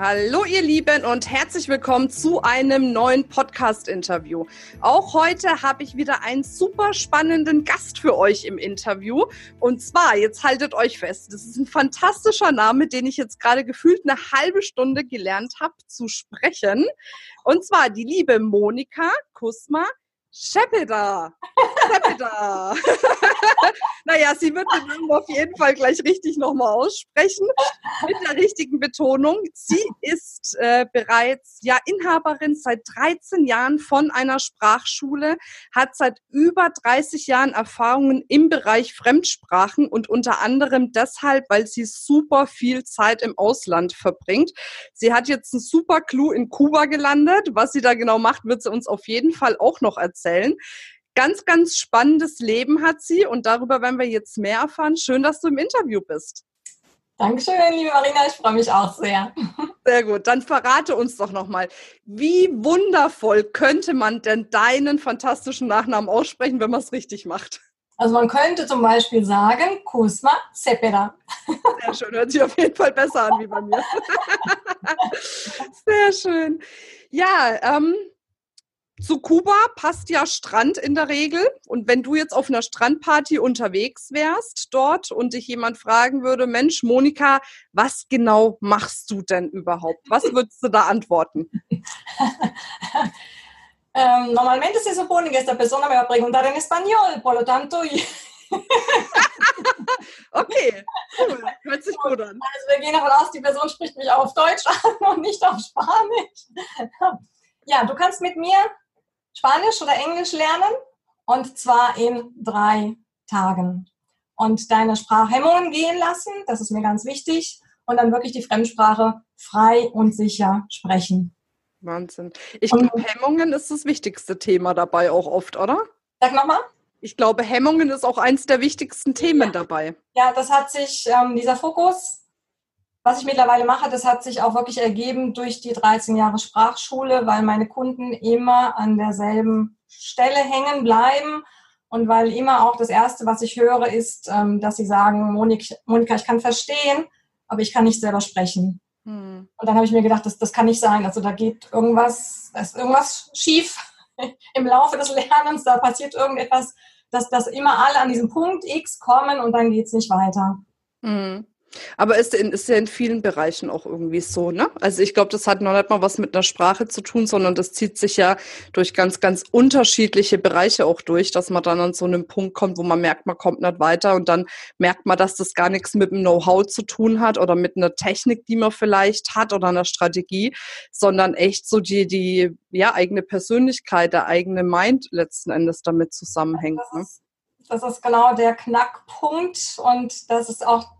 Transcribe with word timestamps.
Hallo 0.00 0.44
ihr 0.44 0.62
Lieben 0.62 1.04
und 1.04 1.28
herzlich 1.28 1.68
willkommen 1.68 2.08
zu 2.08 2.40
einem 2.40 2.92
neuen 2.92 3.28
Podcast-Interview. 3.28 4.46
Auch 4.80 5.12
heute 5.12 5.62
habe 5.62 5.82
ich 5.82 5.96
wieder 5.96 6.22
einen 6.22 6.44
super 6.44 6.94
spannenden 6.94 7.64
Gast 7.64 7.98
für 7.98 8.16
euch 8.16 8.44
im 8.44 8.58
Interview. 8.58 9.24
Und 9.58 9.82
zwar, 9.82 10.16
jetzt 10.16 10.44
haltet 10.44 10.72
euch 10.72 11.00
fest, 11.00 11.32
das 11.32 11.44
ist 11.44 11.56
ein 11.56 11.66
fantastischer 11.66 12.52
Name, 12.52 12.86
den 12.86 13.06
ich 13.06 13.16
jetzt 13.16 13.40
gerade 13.40 13.64
gefühlt 13.64 14.02
eine 14.08 14.16
halbe 14.30 14.62
Stunde 14.62 15.04
gelernt 15.04 15.54
habe 15.58 15.74
zu 15.88 16.06
sprechen. 16.06 16.86
Und 17.42 17.66
zwar 17.66 17.90
die 17.90 18.04
liebe 18.04 18.38
Monika 18.38 19.10
Kusma 19.32 19.84
Schepeda. 20.40 21.32
Schepeda. 21.82 22.72
naja, 24.04 24.34
sie 24.38 24.54
wird 24.54 24.66
den 24.72 24.86
Namen 24.86 25.10
auf 25.10 25.28
jeden 25.28 25.56
Fall 25.56 25.74
gleich 25.74 25.98
richtig 26.04 26.36
nochmal 26.36 26.74
aussprechen. 26.74 27.48
Mit 28.06 28.16
der 28.24 28.36
richtigen 28.36 28.78
Betonung. 28.78 29.42
Sie 29.52 29.82
ist 30.00 30.56
äh, 30.60 30.86
bereits 30.92 31.58
ja 31.62 31.78
Inhaberin 31.86 32.54
seit 32.54 32.82
13 32.94 33.46
Jahren 33.46 33.80
von 33.80 34.12
einer 34.12 34.38
Sprachschule, 34.38 35.38
hat 35.74 35.96
seit 35.96 36.20
über 36.30 36.68
30 36.84 37.26
Jahren 37.26 37.52
Erfahrungen 37.52 38.24
im 38.28 38.48
Bereich 38.48 38.94
Fremdsprachen 38.94 39.88
und 39.88 40.08
unter 40.08 40.40
anderem 40.40 40.92
deshalb, 40.92 41.46
weil 41.48 41.66
sie 41.66 41.84
super 41.84 42.46
viel 42.46 42.84
Zeit 42.84 43.22
im 43.22 43.36
Ausland 43.36 43.92
verbringt. 43.92 44.52
Sie 44.94 45.12
hat 45.12 45.26
jetzt 45.26 45.52
einen 45.52 45.60
super 45.60 46.00
Clou 46.00 46.30
in 46.30 46.48
Kuba 46.48 46.84
gelandet. 46.84 47.48
Was 47.54 47.72
sie 47.72 47.80
da 47.80 47.94
genau 47.94 48.20
macht, 48.20 48.44
wird 48.44 48.62
sie 48.62 48.70
uns 48.70 48.86
auf 48.86 49.08
jeden 49.08 49.32
Fall 49.32 49.56
auch 49.58 49.80
noch 49.80 49.98
erzählen 49.98 50.27
erzählen. 50.28 50.56
Ganz, 51.14 51.44
ganz 51.44 51.76
spannendes 51.76 52.38
Leben 52.38 52.82
hat 52.82 53.00
sie 53.02 53.26
und 53.26 53.44
darüber 53.44 53.82
werden 53.82 53.98
wir 53.98 54.06
jetzt 54.06 54.38
mehr 54.38 54.60
erfahren. 54.60 54.96
Schön, 54.96 55.22
dass 55.22 55.40
du 55.40 55.48
im 55.48 55.58
Interview 55.58 56.00
bist. 56.00 56.44
Dankeschön, 57.16 57.54
liebe 57.72 57.90
Marina, 57.90 58.20
ich 58.28 58.34
freue 58.34 58.52
mich 58.52 58.70
auch 58.70 58.94
sehr. 58.96 59.34
Sehr 59.84 60.04
gut, 60.04 60.28
dann 60.28 60.42
verrate 60.42 60.94
uns 60.94 61.16
doch 61.16 61.32
nochmal, 61.32 61.68
wie 62.04 62.48
wundervoll 62.52 63.42
könnte 63.42 63.94
man 63.94 64.22
denn 64.22 64.50
deinen 64.50 65.00
fantastischen 65.00 65.66
Nachnamen 65.66 66.08
aussprechen, 66.08 66.60
wenn 66.60 66.70
man 66.70 66.80
es 66.80 66.92
richtig 66.92 67.24
macht? 67.24 67.60
Also 67.96 68.14
man 68.14 68.28
könnte 68.28 68.66
zum 68.66 68.82
Beispiel 68.82 69.24
sagen, 69.24 69.82
Kusma 69.84 70.30
Sepera. 70.52 71.16
Sehr 71.80 71.94
schön, 71.94 72.12
hört 72.12 72.30
sich 72.30 72.42
auf 72.42 72.56
jeden 72.56 72.76
Fall 72.76 72.92
besser 72.92 73.32
an 73.32 73.40
wie 73.40 73.46
bei 73.48 73.60
mir. 73.62 73.82
Sehr 75.86 76.12
schön. 76.12 76.62
Ja, 77.10 77.58
ähm, 77.62 77.94
zu 79.00 79.20
Kuba 79.20 79.54
passt 79.76 80.10
ja 80.10 80.26
Strand 80.26 80.78
in 80.78 80.94
der 80.94 81.08
Regel. 81.08 81.48
Und 81.66 81.86
wenn 81.88 82.02
du 82.02 82.14
jetzt 82.14 82.32
auf 82.32 82.48
einer 82.48 82.62
Strandparty 82.62 83.38
unterwegs 83.38 84.10
wärst 84.12 84.68
dort 84.72 85.10
und 85.12 85.34
dich 85.34 85.46
jemand 85.46 85.78
fragen 85.78 86.22
würde, 86.22 86.46
Mensch, 86.46 86.82
Monika, 86.82 87.40
was 87.72 88.06
genau 88.08 88.58
machst 88.60 89.10
du 89.10 89.22
denn 89.22 89.48
überhaupt? 89.50 90.08
Was 90.08 90.24
würdest 90.32 90.62
du 90.62 90.68
da 90.68 90.82
antworten? 90.82 91.50
um, 93.94 94.32
normalmente 94.32 94.80
se 94.80 94.94
supone 94.94 95.30
que 95.30 95.38
esta 95.38 95.54
persona 95.54 95.88
me 95.88 95.94
va 95.94 96.02
a 96.02 96.08
preguntar 96.08 96.44
en 96.46 96.54
español, 96.54 97.20
por 97.22 97.34
lo 97.34 97.44
tanto... 97.44 97.82
okay, 100.32 100.84
cool. 101.18 101.44
Hört 101.64 101.84
sich 101.84 101.94
gut 101.98 102.18
an. 102.18 102.40
Also 102.40 102.68
wir 102.68 102.78
gehen 102.80 102.94
davon 102.94 103.10
aus, 103.10 103.30
die 103.30 103.40
Person 103.40 103.68
spricht 103.68 103.94
mich 103.98 104.10
auch 104.10 104.24
auf 104.24 104.32
Deutsch 104.32 104.64
an 104.66 104.96
und 105.10 105.20
nicht 105.20 105.44
auf 105.44 105.58
Spanisch. 105.60 106.46
Ja, 107.66 107.84
du 107.84 107.94
kannst 107.94 108.22
mit 108.22 108.36
mir 108.36 108.56
Spanisch 109.34 109.80
oder 109.82 109.92
Englisch 109.94 110.32
lernen 110.32 110.74
und 111.26 111.58
zwar 111.58 111.96
in 111.96 112.34
drei 112.36 112.96
Tagen. 113.28 113.88
Und 114.36 114.70
deine 114.70 114.96
Sprachhemmungen 114.96 115.72
gehen 115.72 115.98
lassen, 115.98 116.32
das 116.46 116.60
ist 116.60 116.70
mir 116.70 116.82
ganz 116.82 117.04
wichtig, 117.04 117.60
und 117.86 117.96
dann 117.96 118.12
wirklich 118.12 118.32
die 118.32 118.42
Fremdsprache 118.42 119.22
frei 119.36 119.88
und 119.88 120.14
sicher 120.14 120.66
sprechen. 120.70 121.34
Wahnsinn. 121.80 122.32
Ich 122.60 122.70
glaube, 122.70 123.02
Hemmungen 123.02 123.52
ist 123.52 123.70
das 123.70 123.84
wichtigste 123.84 124.38
Thema 124.38 124.74
dabei 124.74 125.10
auch 125.10 125.26
oft, 125.26 125.56
oder? 125.56 125.82
Sag 126.20 126.32
nochmal. 126.34 126.60
Ich 127.00 127.16
glaube, 127.16 127.42
Hemmungen 127.44 127.90
ist 127.90 128.04
auch 128.04 128.18
eins 128.18 128.46
der 128.46 128.60
wichtigsten 128.60 129.14
Themen 129.14 129.48
ja. 129.48 129.50
dabei. 129.50 129.94
Ja, 130.14 130.32
das 130.32 130.50
hat 130.50 130.70
sich, 130.70 131.06
ähm, 131.06 131.36
dieser 131.36 131.56
Fokus 131.56 132.24
was 133.08 133.20
ich 133.20 133.24
mittlerweile 133.24 133.64
mache, 133.64 133.88
das 133.88 134.04
hat 134.04 134.22
sich 134.22 134.42
auch 134.42 134.54
wirklich 134.54 134.82
ergeben 134.82 135.32
durch 135.32 135.62
die 135.62 135.72
13 135.72 136.14
Jahre 136.14 136.38
Sprachschule, 136.38 137.26
weil 137.26 137.42
meine 137.42 137.66
Kunden 137.66 138.12
immer 138.12 138.76
an 138.76 138.98
derselben 138.98 139.78
Stelle 139.88 140.36
hängen 140.36 140.84
bleiben 140.84 141.42
und 141.88 142.06
weil 142.06 142.30
immer 142.30 142.68
auch 142.68 142.76
das 142.76 142.90
Erste, 142.90 143.24
was 143.24 143.40
ich 143.40 143.56
höre, 143.56 143.86
ist, 143.86 144.28
ähm, 144.30 144.60
dass 144.60 144.76
sie 144.76 144.84
sagen, 144.84 145.32
Monika, 145.32 145.74
Monika 145.86 146.16
ich 146.16 146.26
kann 146.26 146.40
verstehen, 146.40 147.06
aber 147.46 147.62
ich 147.62 147.72
kann 147.72 147.84
nicht 147.84 147.98
selber 147.98 148.20
sprechen. 148.20 148.82
Hm. 149.06 149.48
Und 149.56 149.66
dann 149.66 149.74
habe 149.74 149.86
ich 149.86 149.92
mir 149.92 150.02
gedacht, 150.02 150.26
das, 150.26 150.36
das 150.36 150.52
kann 150.52 150.66
nicht 150.66 150.80
sein. 150.80 151.06
Also 151.06 151.22
da 151.22 151.32
geht 151.32 151.70
irgendwas, 151.72 152.50
da 152.52 152.60
ist 152.60 152.76
irgendwas 152.76 153.30
schief 153.32 153.74
im 154.52 154.66
Laufe 154.66 154.98
des 154.98 155.14
Lernens, 155.14 155.64
da 155.64 155.78
passiert 155.78 156.14
irgendetwas, 156.14 156.74
dass, 157.10 157.30
dass 157.30 157.46
immer 157.46 157.86
alle 157.86 158.00
an 158.00 158.10
diesen 158.10 158.28
Punkt 158.28 158.66
X 158.66 158.98
kommen 158.98 159.40
und 159.40 159.52
dann 159.52 159.70
geht 159.70 159.86
es 159.86 159.94
nicht 159.94 160.10
weiter. 160.10 160.58
Hm. 161.02 161.46
Aber 161.96 162.16
ist, 162.16 162.34
in, 162.34 162.52
ist 162.52 162.68
ja 162.68 162.76
in 162.76 162.86
vielen 162.86 163.22
Bereichen 163.22 163.70
auch 163.70 163.84
irgendwie 163.84 164.20
so, 164.20 164.50
ne? 164.50 164.68
Also 164.80 165.02
ich 165.02 165.14
glaube, 165.14 165.30
das 165.30 165.46
hat 165.46 165.60
noch 165.60 165.74
nicht 165.74 165.90
mal 165.90 166.02
was 166.02 166.18
mit 166.18 166.34
einer 166.34 166.42
Sprache 166.42 166.88
zu 166.88 167.02
tun, 167.02 167.26
sondern 167.26 167.54
das 167.54 167.72
zieht 167.72 167.98
sich 167.98 168.16
ja 168.16 168.36
durch 168.72 168.94
ganz, 168.94 169.20
ganz 169.20 169.44
unterschiedliche 169.50 170.38
Bereiche 170.38 170.86
auch 170.86 171.02
durch, 171.02 171.30
dass 171.30 171.50
man 171.50 171.62
dann 171.62 171.80
an 171.80 171.92
so 171.92 172.04
einem 172.04 172.26
Punkt 172.26 172.54
kommt, 172.54 172.78
wo 172.78 172.82
man 172.82 173.00
merkt, 173.00 173.26
man 173.26 173.36
kommt 173.36 173.60
nicht 173.60 173.80
weiter 173.80 174.14
und 174.14 174.28
dann 174.28 174.46
merkt 174.78 175.06
man, 175.06 175.18
dass 175.18 175.34
das 175.36 175.54
gar 175.54 175.68
nichts 175.68 175.94
mit 175.94 176.10
dem 176.10 176.20
Know-how 176.20 176.66
zu 176.66 176.82
tun 176.82 177.20
hat 177.20 177.38
oder 177.38 177.54
mit 177.54 177.76
einer 177.76 177.94
Technik, 177.94 178.46
die 178.46 178.56
man 178.56 178.72
vielleicht 178.72 179.34
hat 179.34 179.52
oder 179.52 179.68
einer 179.68 179.84
Strategie, 179.84 180.54
sondern 180.90 181.34
echt 181.34 181.68
so 181.68 181.80
die, 181.80 182.06
die 182.06 182.50
ja, 182.70 182.94
eigene 182.94 183.22
Persönlichkeit, 183.22 184.12
der 184.12 184.26
eigene 184.26 184.62
Mind 184.62 185.06
letzten 185.10 185.50
Endes 185.50 185.82
damit 185.82 186.12
zusammenhängt. 186.12 186.80
Das, 186.80 186.92
ne? 186.92 187.02
ist, 187.02 187.22
das 187.68 187.82
ist 187.82 188.02
genau 188.02 188.34
der 188.34 188.54
Knackpunkt 188.54 189.76
und 189.78 190.30
das 190.30 190.48
ist 190.48 190.66
auch 190.66 190.97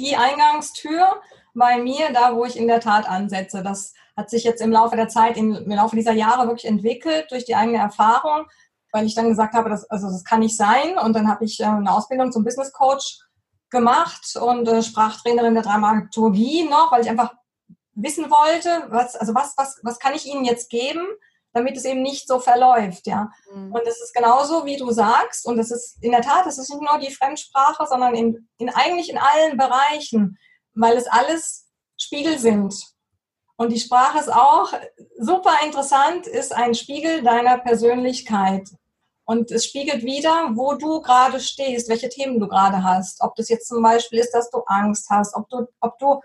die 0.00 0.16
Eingangstür 0.16 1.20
bei 1.54 1.78
mir, 1.78 2.12
da 2.12 2.34
wo 2.34 2.44
ich 2.44 2.56
in 2.56 2.68
der 2.68 2.80
Tat 2.80 3.08
ansetze. 3.08 3.62
Das 3.62 3.94
hat 4.16 4.30
sich 4.30 4.44
jetzt 4.44 4.60
im 4.60 4.72
Laufe 4.72 4.96
der 4.96 5.08
Zeit, 5.08 5.36
im 5.36 5.54
Laufe 5.68 5.96
dieser 5.96 6.12
Jahre 6.12 6.46
wirklich 6.46 6.66
entwickelt 6.66 7.30
durch 7.30 7.44
die 7.44 7.54
eigene 7.54 7.78
Erfahrung, 7.78 8.46
weil 8.92 9.06
ich 9.06 9.14
dann 9.14 9.28
gesagt 9.28 9.54
habe, 9.54 9.70
das, 9.70 9.88
also 9.90 10.08
das 10.08 10.24
kann 10.24 10.40
nicht 10.40 10.56
sein. 10.56 10.98
Und 10.98 11.14
dann 11.14 11.28
habe 11.28 11.44
ich 11.44 11.60
äh, 11.60 11.64
eine 11.64 11.92
Ausbildung 11.92 12.32
zum 12.32 12.44
Business 12.44 12.72
Coach 12.72 13.20
gemacht 13.70 14.36
und 14.36 14.66
äh, 14.68 14.82
Sprachtrainerin 14.82 15.54
der 15.54 15.62
Dramaturgie 15.62 16.64
noch, 16.64 16.90
weil 16.90 17.02
ich 17.02 17.10
einfach 17.10 17.34
wissen 17.94 18.30
wollte, 18.30 18.86
was, 18.90 19.16
also 19.16 19.34
was, 19.34 19.54
was, 19.56 19.80
was 19.82 19.98
kann 19.98 20.14
ich 20.14 20.26
Ihnen 20.26 20.44
jetzt 20.44 20.70
geben, 20.70 21.06
damit 21.52 21.76
es 21.76 21.84
eben 21.84 22.02
nicht 22.02 22.28
so 22.28 22.38
verläuft, 22.38 23.06
ja. 23.06 23.30
Mhm. 23.52 23.72
Und 23.72 23.86
es 23.86 24.00
ist 24.00 24.14
genauso, 24.14 24.64
wie 24.64 24.76
du 24.76 24.90
sagst, 24.90 25.46
und 25.46 25.58
es 25.58 25.70
ist 25.70 26.02
in 26.02 26.12
der 26.12 26.22
Tat, 26.22 26.46
es 26.46 26.58
ist 26.58 26.70
nicht 26.70 26.82
nur 26.82 26.98
die 26.98 27.12
Fremdsprache, 27.12 27.86
sondern 27.88 28.14
in, 28.14 28.48
in 28.58 28.68
eigentlich 28.70 29.10
in 29.10 29.18
allen 29.18 29.56
Bereichen, 29.56 30.38
weil 30.74 30.96
es 30.96 31.06
alles 31.06 31.66
Spiegel 31.96 32.38
sind. 32.38 32.74
Und 33.56 33.72
die 33.72 33.80
Sprache 33.80 34.18
ist 34.18 34.32
auch 34.32 34.72
super 35.18 35.54
interessant, 35.64 36.26
ist 36.26 36.54
ein 36.54 36.74
Spiegel 36.74 37.22
deiner 37.22 37.58
Persönlichkeit. 37.58 38.70
Und 39.24 39.50
es 39.50 39.66
spiegelt 39.66 40.02
wieder, 40.02 40.52
wo 40.54 40.74
du 40.74 41.02
gerade 41.02 41.38
stehst, 41.40 41.88
welche 41.88 42.08
Themen 42.08 42.40
du 42.40 42.48
gerade 42.48 42.82
hast. 42.82 43.20
Ob 43.20 43.36
das 43.36 43.48
jetzt 43.48 43.68
zum 43.68 43.82
Beispiel 43.82 44.18
ist, 44.18 44.32
dass 44.32 44.50
du 44.50 44.62
Angst 44.66 45.08
hast, 45.10 45.36
ob 45.36 45.48
du, 45.50 45.66
ob 45.80 45.98
du 45.98 46.20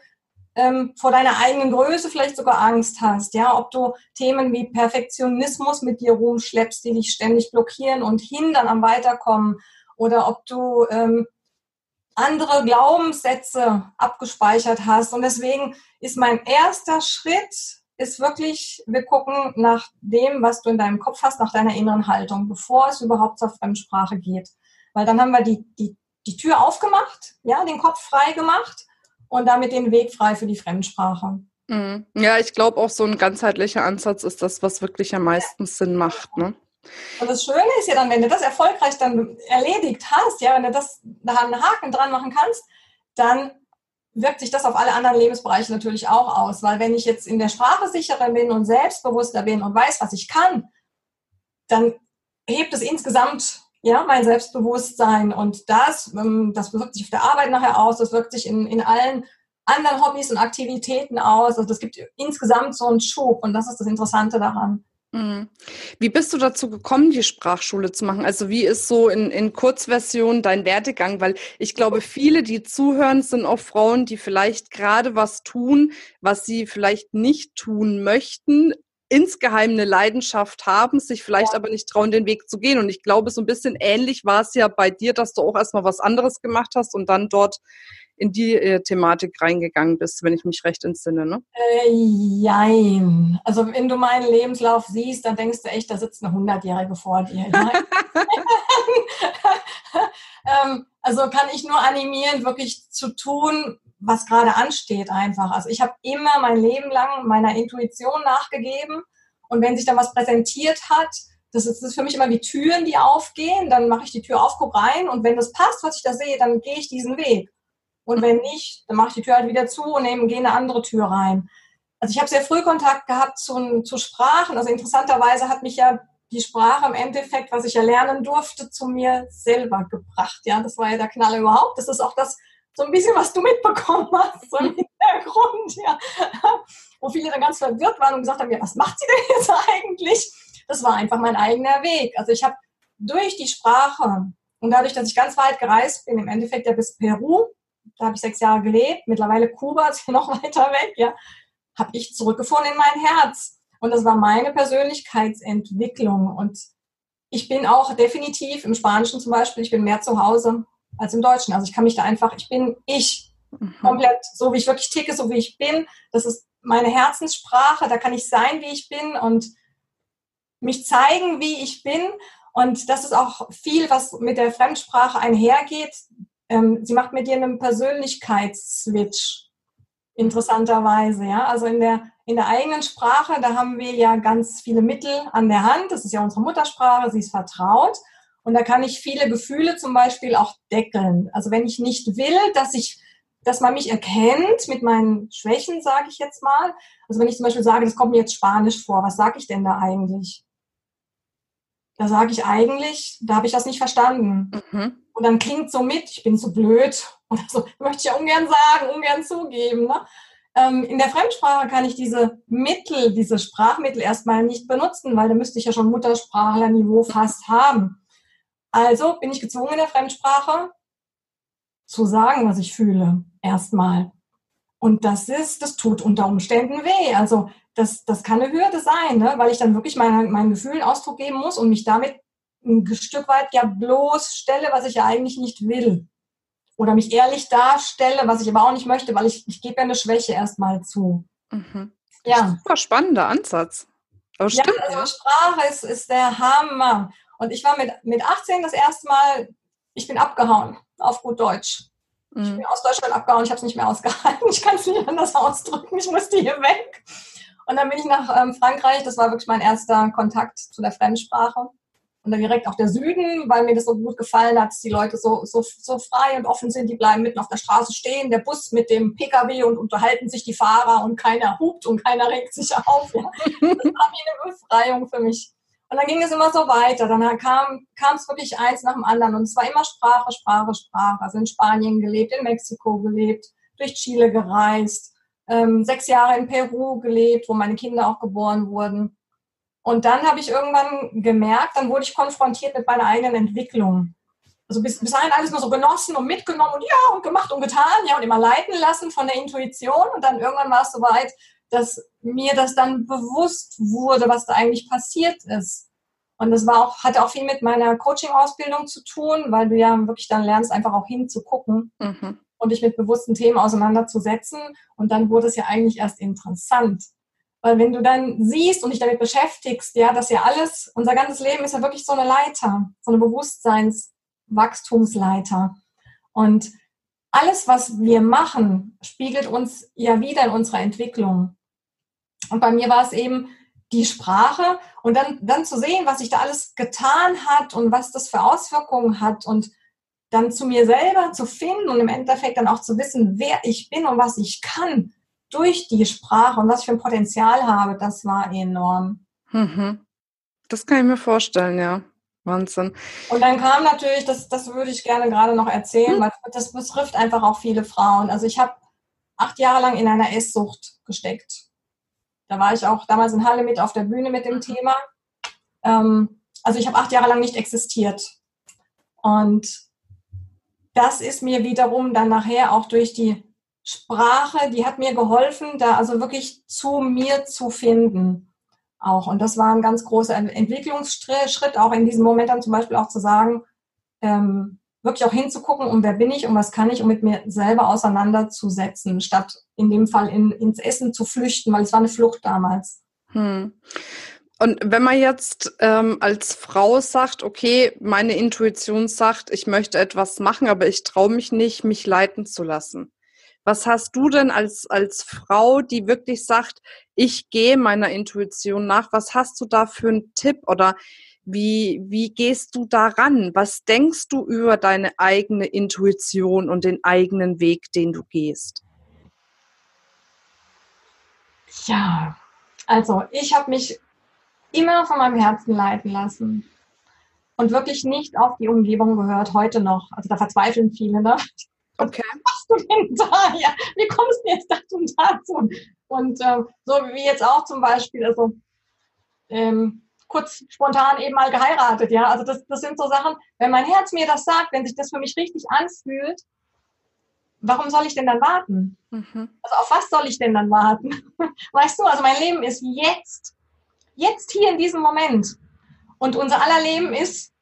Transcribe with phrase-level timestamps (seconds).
[0.55, 5.81] ähm, vor deiner eigenen Größe vielleicht sogar Angst hast, ja, ob du Themen wie Perfektionismus
[5.81, 9.59] mit dir rumschleppst, die dich ständig blockieren und hindern am Weiterkommen,
[9.97, 11.25] oder ob du ähm,
[12.15, 15.13] andere Glaubenssätze abgespeichert hast.
[15.13, 20.77] Und deswegen ist mein erster Schritt, ist wirklich, wir gucken nach dem, was du in
[20.77, 24.49] deinem Kopf hast, nach deiner inneren Haltung, bevor es überhaupt zur Fremdsprache geht.
[24.93, 25.97] Weil dann haben wir die, die,
[26.27, 28.84] die Tür aufgemacht, ja, den Kopf frei gemacht
[29.29, 31.39] und damit den Weg frei für die Fremdsprache.
[31.67, 32.05] Mhm.
[32.15, 35.95] Ja, ich glaube auch so ein ganzheitlicher Ansatz ist das, was wirklich am meisten Sinn
[35.95, 36.37] macht.
[36.37, 36.53] Ne?
[37.19, 40.63] Und das Schöne ist ja dann, wenn du das erfolgreich dann erledigt hast, ja, wenn
[40.63, 42.63] du das da einen Haken dran machen kannst,
[43.15, 43.51] dann
[44.13, 46.63] wirkt sich das auf alle anderen Lebensbereiche natürlich auch aus.
[46.63, 50.13] Weil wenn ich jetzt in der Sprache sicherer bin und selbstbewusster bin und weiß, was
[50.13, 50.69] ich kann,
[51.67, 51.95] dann
[52.47, 55.31] hebt es insgesamt ja, mein Selbstbewusstsein.
[55.31, 58.65] Und das, ähm, das wirkt sich auf der Arbeit nachher aus, das wirkt sich in,
[58.65, 59.25] in allen
[59.65, 61.57] anderen Hobbys und Aktivitäten aus.
[61.57, 64.83] Also das gibt insgesamt so einen Schub und das ist das Interessante daran.
[65.11, 65.49] Mhm.
[65.99, 68.25] Wie bist du dazu gekommen, die Sprachschule zu machen?
[68.25, 71.21] Also wie ist so in, in Kurzversion dein Werdegang?
[71.21, 75.91] Weil ich glaube, viele, die zuhören, sind auch Frauen, die vielleicht gerade was tun,
[76.21, 78.73] was sie vielleicht nicht tun möchten,
[79.09, 81.59] insgeheim eine Leidenschaft haben, sich vielleicht ja.
[81.59, 82.79] aber nicht trauen, den Weg zu gehen.
[82.79, 85.55] Und ich glaube, so ein bisschen ähnlich war es ja bei dir, dass du auch
[85.55, 87.57] erstmal was anderes gemacht hast und dann dort
[88.17, 91.43] in die äh, Thematik reingegangen bist, wenn ich mich recht entsinne, ne?
[91.53, 93.39] Äh, jein.
[93.43, 97.23] Also wenn du meinen Lebenslauf siehst, dann denkst du echt, da sitzt eine Hundertjährige vor
[97.23, 97.45] dir.
[100.45, 105.51] ähm, also kann ich nur animieren, wirklich zu tun, was gerade ansteht einfach.
[105.51, 109.01] Also ich habe immer mein Leben lang meiner Intuition nachgegeben
[109.49, 111.09] und wenn sich dann was präsentiert hat,
[111.51, 114.21] das ist, das ist für mich immer wie Türen, die aufgehen, dann mache ich die
[114.21, 116.89] Tür auf, gucke rein und wenn das passt, was ich da sehe, dann gehe ich
[116.89, 117.49] diesen Weg.
[118.03, 120.51] Und wenn nicht, dann mache ich die Tür halt wieder zu und nehme, gehe eine
[120.51, 121.49] andere Tür rein.
[121.99, 124.57] Also ich habe sehr früh Kontakt gehabt zu, zu Sprachen.
[124.57, 125.99] Also interessanterweise hat mich ja
[126.31, 130.41] die Sprache im Endeffekt, was ich ja lernen durfte, zu mir selber gebracht.
[130.43, 131.77] Ja, das war ja der Knall überhaupt.
[131.77, 132.37] Das ist auch das,
[132.75, 135.97] so ein bisschen, was du mitbekommen hast, so im Hintergrund, ja.
[136.99, 139.49] Wo viele dann ganz verwirrt waren und gesagt haben, ja, was macht sie denn jetzt
[139.69, 140.63] eigentlich?
[140.67, 142.13] Das war einfach mein eigener Weg.
[142.17, 142.55] Also ich habe
[142.97, 144.25] durch die Sprache
[144.59, 147.45] und dadurch, dass ich ganz weit gereist bin, im Endeffekt ja bis Peru,
[147.97, 151.15] da habe ich sechs Jahre gelebt, mittlerweile Kuba ist noch weiter weg, ja,
[151.77, 153.59] habe ich zurückgefunden in mein Herz.
[153.79, 156.35] Und das war meine Persönlichkeitsentwicklung.
[156.35, 156.59] Und
[157.29, 160.65] ich bin auch definitiv im Spanischen zum Beispiel, ich bin mehr zu Hause
[160.97, 161.53] als im Deutschen.
[161.53, 163.75] Also ich kann mich da einfach, ich bin ich, mhm.
[163.81, 165.87] komplett so, wie ich wirklich ticke, so wie ich bin.
[166.11, 169.47] Das ist meine Herzenssprache, da kann ich sein, wie ich bin und
[170.59, 172.01] mich zeigen, wie ich bin.
[172.53, 175.93] Und das ist auch viel, was mit der Fremdsprache einhergeht
[176.49, 179.49] ähm, sie macht mit dir einen Persönlichkeitsswitch,
[180.15, 181.25] interessanterweise.
[181.25, 181.45] Ja?
[181.45, 185.49] Also in der, in der eigenen Sprache, da haben wir ja ganz viele Mittel an
[185.49, 185.91] der Hand.
[185.91, 187.97] Das ist ja unsere Muttersprache, sie ist vertraut.
[188.45, 191.29] Und da kann ich viele Gefühle zum Beispiel auch deckeln.
[191.33, 193.01] Also wenn ich nicht will, dass ich
[193.45, 196.73] dass man mich erkennt mit meinen Schwächen, sage ich jetzt mal.
[197.07, 199.47] Also wenn ich zum Beispiel sage, das kommt mir jetzt Spanisch vor, was sage ich
[199.47, 200.43] denn da eigentlich?
[201.97, 204.51] Da sage ich eigentlich, da habe ich das nicht verstanden.
[204.71, 204.97] Mhm.
[205.13, 208.47] Und dann klingt so mit, ich bin so blöd oder so, möchte ich ja ungern
[208.47, 209.85] sagen, ungern zugeben.
[209.85, 210.05] Ne?
[210.55, 215.35] Ähm, in der Fremdsprache kann ich diese Mittel, diese Sprachmittel erstmal nicht benutzen, weil da
[215.35, 218.01] müsste ich ja schon Muttersprachlerniveau fast haben.
[218.75, 220.69] Also bin ich gezwungen in der Fremdsprache
[221.85, 224.11] zu sagen, was ich fühle, erstmal.
[224.79, 227.15] Und das ist, das tut unter Umständen weh.
[227.15, 229.35] Also das, das kann eine Hürde sein, ne?
[229.37, 232.19] weil ich dann wirklich meine, meinen Gefühlen Ausdruck geben muss und mich damit
[232.65, 236.09] ein Stück weit ja bloß stelle, was ich ja eigentlich nicht will.
[236.75, 239.83] Oder mich ehrlich darstelle, was ich aber auch nicht möchte, weil ich, ich gebe ja
[239.83, 241.23] eine Schwäche erstmal zu.
[241.49, 241.93] Mhm.
[242.25, 242.57] Ja.
[242.59, 243.87] Super spannender Ansatz.
[244.37, 245.07] Aber stimmt, ja, also ja.
[245.07, 247.13] Sprache ist, ist der Hammer.
[247.37, 249.49] Und ich war mit, mit 18 das erste Mal,
[249.93, 251.85] ich bin abgehauen, auf gut Deutsch.
[252.31, 252.43] Mhm.
[252.43, 254.47] Ich bin aus Deutschland abgehauen, ich habe es nicht mehr ausgehalten.
[254.49, 257.03] Ich kann es nicht anders ausdrücken, ich musste hier weg.
[257.67, 260.91] Und dann bin ich nach ähm, Frankreich, das war wirklich mein erster Kontakt zu der
[260.91, 261.69] Fremdsprache
[262.25, 264.89] und dann direkt auch der Süden, weil mir das so gut gefallen hat, dass die
[264.89, 268.31] Leute so, so, so frei und offen sind, die bleiben mitten auf der Straße stehen,
[268.31, 272.27] der Bus mit dem Pkw und unterhalten sich die Fahrer und keiner hupt und keiner
[272.27, 273.13] regt sich auf.
[273.13, 273.31] Ja.
[273.45, 275.51] Das war wie eine Befreiung für mich.
[275.89, 277.07] Und dann ging es immer so weiter.
[277.07, 279.35] Dann kam, es wirklich eins nach dem anderen.
[279.35, 281.21] Und es war immer Sprache, Sprache, Sprache.
[281.21, 283.45] Also in Spanien gelebt, in Mexiko gelebt,
[283.77, 285.13] durch Chile gereist,
[285.47, 289.17] ähm, sechs Jahre in Peru gelebt, wo meine Kinder auch geboren wurden.
[289.83, 294.15] Und dann habe ich irgendwann gemerkt, dann wurde ich konfrontiert mit meiner eigenen Entwicklung.
[294.67, 297.61] Also bis, bis dahin alles nur so genossen und mitgenommen und ja und gemacht und
[297.61, 300.07] getan, ja und immer leiten lassen von der Intuition.
[300.15, 301.31] Und dann irgendwann war es so weit,
[301.75, 305.89] dass mir das dann bewusst wurde, was da eigentlich passiert ist.
[306.37, 309.95] Und das war auch, hatte auch viel mit meiner Coaching-Ausbildung zu tun, weil du ja
[310.07, 312.39] wirklich dann lernst, einfach auch hinzugucken mhm.
[312.57, 314.59] und dich mit bewussten Themen auseinanderzusetzen.
[314.95, 317.05] Und dann wurde es ja eigentlich erst interessant.
[317.61, 321.39] Weil wenn du dann siehst und dich damit beschäftigst, ja, dass ja alles, unser ganzes
[321.39, 325.73] Leben ist ja wirklich so eine Leiter, so eine Bewusstseinswachstumsleiter.
[326.33, 326.69] Und
[327.31, 331.55] alles, was wir machen, spiegelt uns ja wieder in unserer Entwicklung.
[332.49, 333.49] Und bei mir war es eben
[333.91, 338.11] die Sprache und dann, dann zu sehen, was sich da alles getan hat und was
[338.11, 339.71] das für Auswirkungen hat und
[340.31, 343.89] dann zu mir selber zu finden und im Endeffekt dann auch zu wissen, wer ich
[343.89, 345.13] bin und was ich kann
[345.49, 349.25] durch die Sprache und was ich für ein Potenzial habe, das war enorm.
[349.51, 350.05] Mhm.
[350.67, 352.01] Das kann ich mir vorstellen, ja.
[352.43, 352.93] Wahnsinn.
[353.29, 356.21] Und dann kam natürlich, das, das würde ich gerne gerade noch erzählen, mhm.
[356.21, 358.29] weil das betrifft einfach auch viele Frauen.
[358.29, 358.73] Also ich habe
[359.37, 361.65] acht Jahre lang in einer Esssucht gesteckt.
[362.47, 364.95] Da war ich auch damals in Halle mit auf der Bühne mit dem Thema.
[365.83, 368.29] Ähm, also ich habe acht Jahre lang nicht existiert.
[369.21, 369.85] Und
[370.93, 373.43] das ist mir wiederum dann nachher auch durch die
[373.83, 378.53] Sprache, die hat mir geholfen, da also wirklich zu mir zu finden.
[378.97, 379.27] Auch.
[379.27, 383.09] Und das war ein ganz großer Entwicklungsschritt, auch in diesem Moment dann zum Beispiel auch
[383.09, 383.61] zu sagen,
[384.21, 387.43] ähm, wirklich auch hinzugucken, um wer bin ich und was kann ich, um mit mir
[387.45, 392.09] selber auseinanderzusetzen, statt in dem Fall in, ins Essen zu flüchten, weil es war eine
[392.09, 393.03] Flucht damals.
[393.31, 393.73] Hm.
[394.57, 400.39] Und wenn man jetzt ähm, als Frau sagt, okay, meine Intuition sagt, ich möchte etwas
[400.39, 403.11] machen, aber ich traue mich nicht, mich leiten zu lassen.
[403.65, 406.81] Was hast du denn als, als Frau, die wirklich sagt,
[407.15, 409.11] ich gehe meiner Intuition nach?
[409.11, 410.95] Was hast du da für einen Tipp oder
[411.45, 413.51] wie, wie gehst du daran?
[413.53, 418.83] Was denkst du über deine eigene Intuition und den eigenen Weg, den du gehst?
[421.85, 422.35] Ja,
[422.87, 423.99] also ich habe mich
[424.71, 426.65] immer von meinem Herzen leiten lassen
[427.57, 430.09] und wirklich nicht auf die Umgebung gehört, heute noch.
[430.11, 431.35] Also da verzweifeln viele, ne?
[431.97, 432.23] Okay.
[432.43, 433.53] Was machst du denn da?
[433.59, 435.69] Ja, wie kommst du jetzt dazu und dazu?
[436.07, 438.53] Und äh, so wie jetzt auch zum Beispiel, also
[439.49, 442.25] ähm, kurz spontan eben mal geheiratet, ja.
[442.25, 445.09] Also das, das sind so Sachen, wenn mein Herz mir das sagt, wenn sich das
[445.09, 446.41] für mich richtig anfühlt,
[447.61, 448.97] warum soll ich denn dann warten?
[449.09, 449.49] Mhm.
[449.61, 451.09] Also auf was soll ich denn dann warten?
[451.73, 453.55] Weißt du, also mein Leben ist jetzt
[454.15, 455.57] Jetzt hier in diesem Moment.
[456.17, 457.53] Und unser aller Leben ist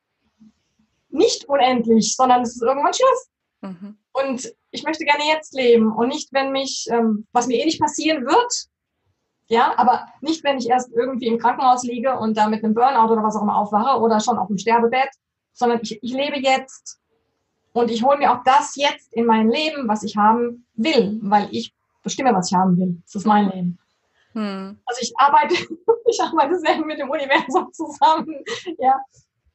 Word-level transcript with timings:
nicht 1.10 1.46
unendlich, 1.46 2.16
sondern 2.16 2.44
es 2.44 2.56
ist 2.56 2.62
irgendwann 2.62 2.94
Schluss. 2.94 3.30
Mhm. 3.62 3.98
Und 4.12 4.54
ich 4.72 4.84
möchte 4.84 5.06
gerne 5.06 5.24
jetzt 5.26 5.54
leben 5.54 5.92
und 5.92 6.08
nicht, 6.08 6.32
wenn 6.32 6.52
mich, 6.52 6.88
ähm, 6.92 7.28
was 7.32 7.48
mir 7.48 7.60
eh 7.60 7.66
nicht 7.66 7.82
passieren 7.82 8.26
wird, 8.26 8.68
ja, 9.54 9.74
aber 9.78 10.08
nicht, 10.22 10.44
wenn 10.44 10.58
ich 10.58 10.68
erst 10.68 10.92
irgendwie 10.92 11.28
im 11.28 11.38
Krankenhaus 11.38 11.84
liege 11.84 12.18
und 12.18 12.36
da 12.36 12.48
mit 12.50 12.64
einem 12.64 12.74
Burnout 12.74 13.12
oder 13.12 13.24
was 13.24 13.36
auch 13.36 13.44
immer 13.44 13.58
aufwache 13.58 14.00
oder 14.02 14.20
schon 14.20 14.40
auf 14.40 14.48
dem 14.48 14.58
Sterbebett, 14.58 15.10
sondern 15.54 15.80
ich, 15.84 16.02
ich 16.02 16.12
lebe 16.12 16.40
jetzt 16.40 17.00
und 17.72 17.92
ich 17.92 18.04
hole 18.04 18.18
mir 18.18 18.32
auch 18.32 18.44
das 18.44 18.76
jetzt 18.76 19.14
in 19.14 19.28
mein 19.28 19.50
Leben, 19.50 19.88
was 19.88 20.02
ich 20.02 20.18
haben 20.18 20.66
will, 20.74 21.20
weil 21.22 21.48
ich 21.52 21.72
bestimme, 22.02 22.34
was 22.34 22.52
ich 22.52 22.58
haben 22.58 22.78
will. 22.78 23.02
Das 23.04 23.14
ist 23.14 23.28
mein 23.28 23.50
Leben. 23.50 23.80
Hm. 24.34 24.80
Also 24.86 25.02
ich 25.02 25.14
arbeite, 25.18 25.54
ich 26.10 26.20
arbeite 26.20 26.58
sehr 26.58 26.84
mit 26.84 27.00
dem 27.00 27.10
Universum 27.10 27.72
zusammen. 27.72 28.44
Ja. 28.80 29.00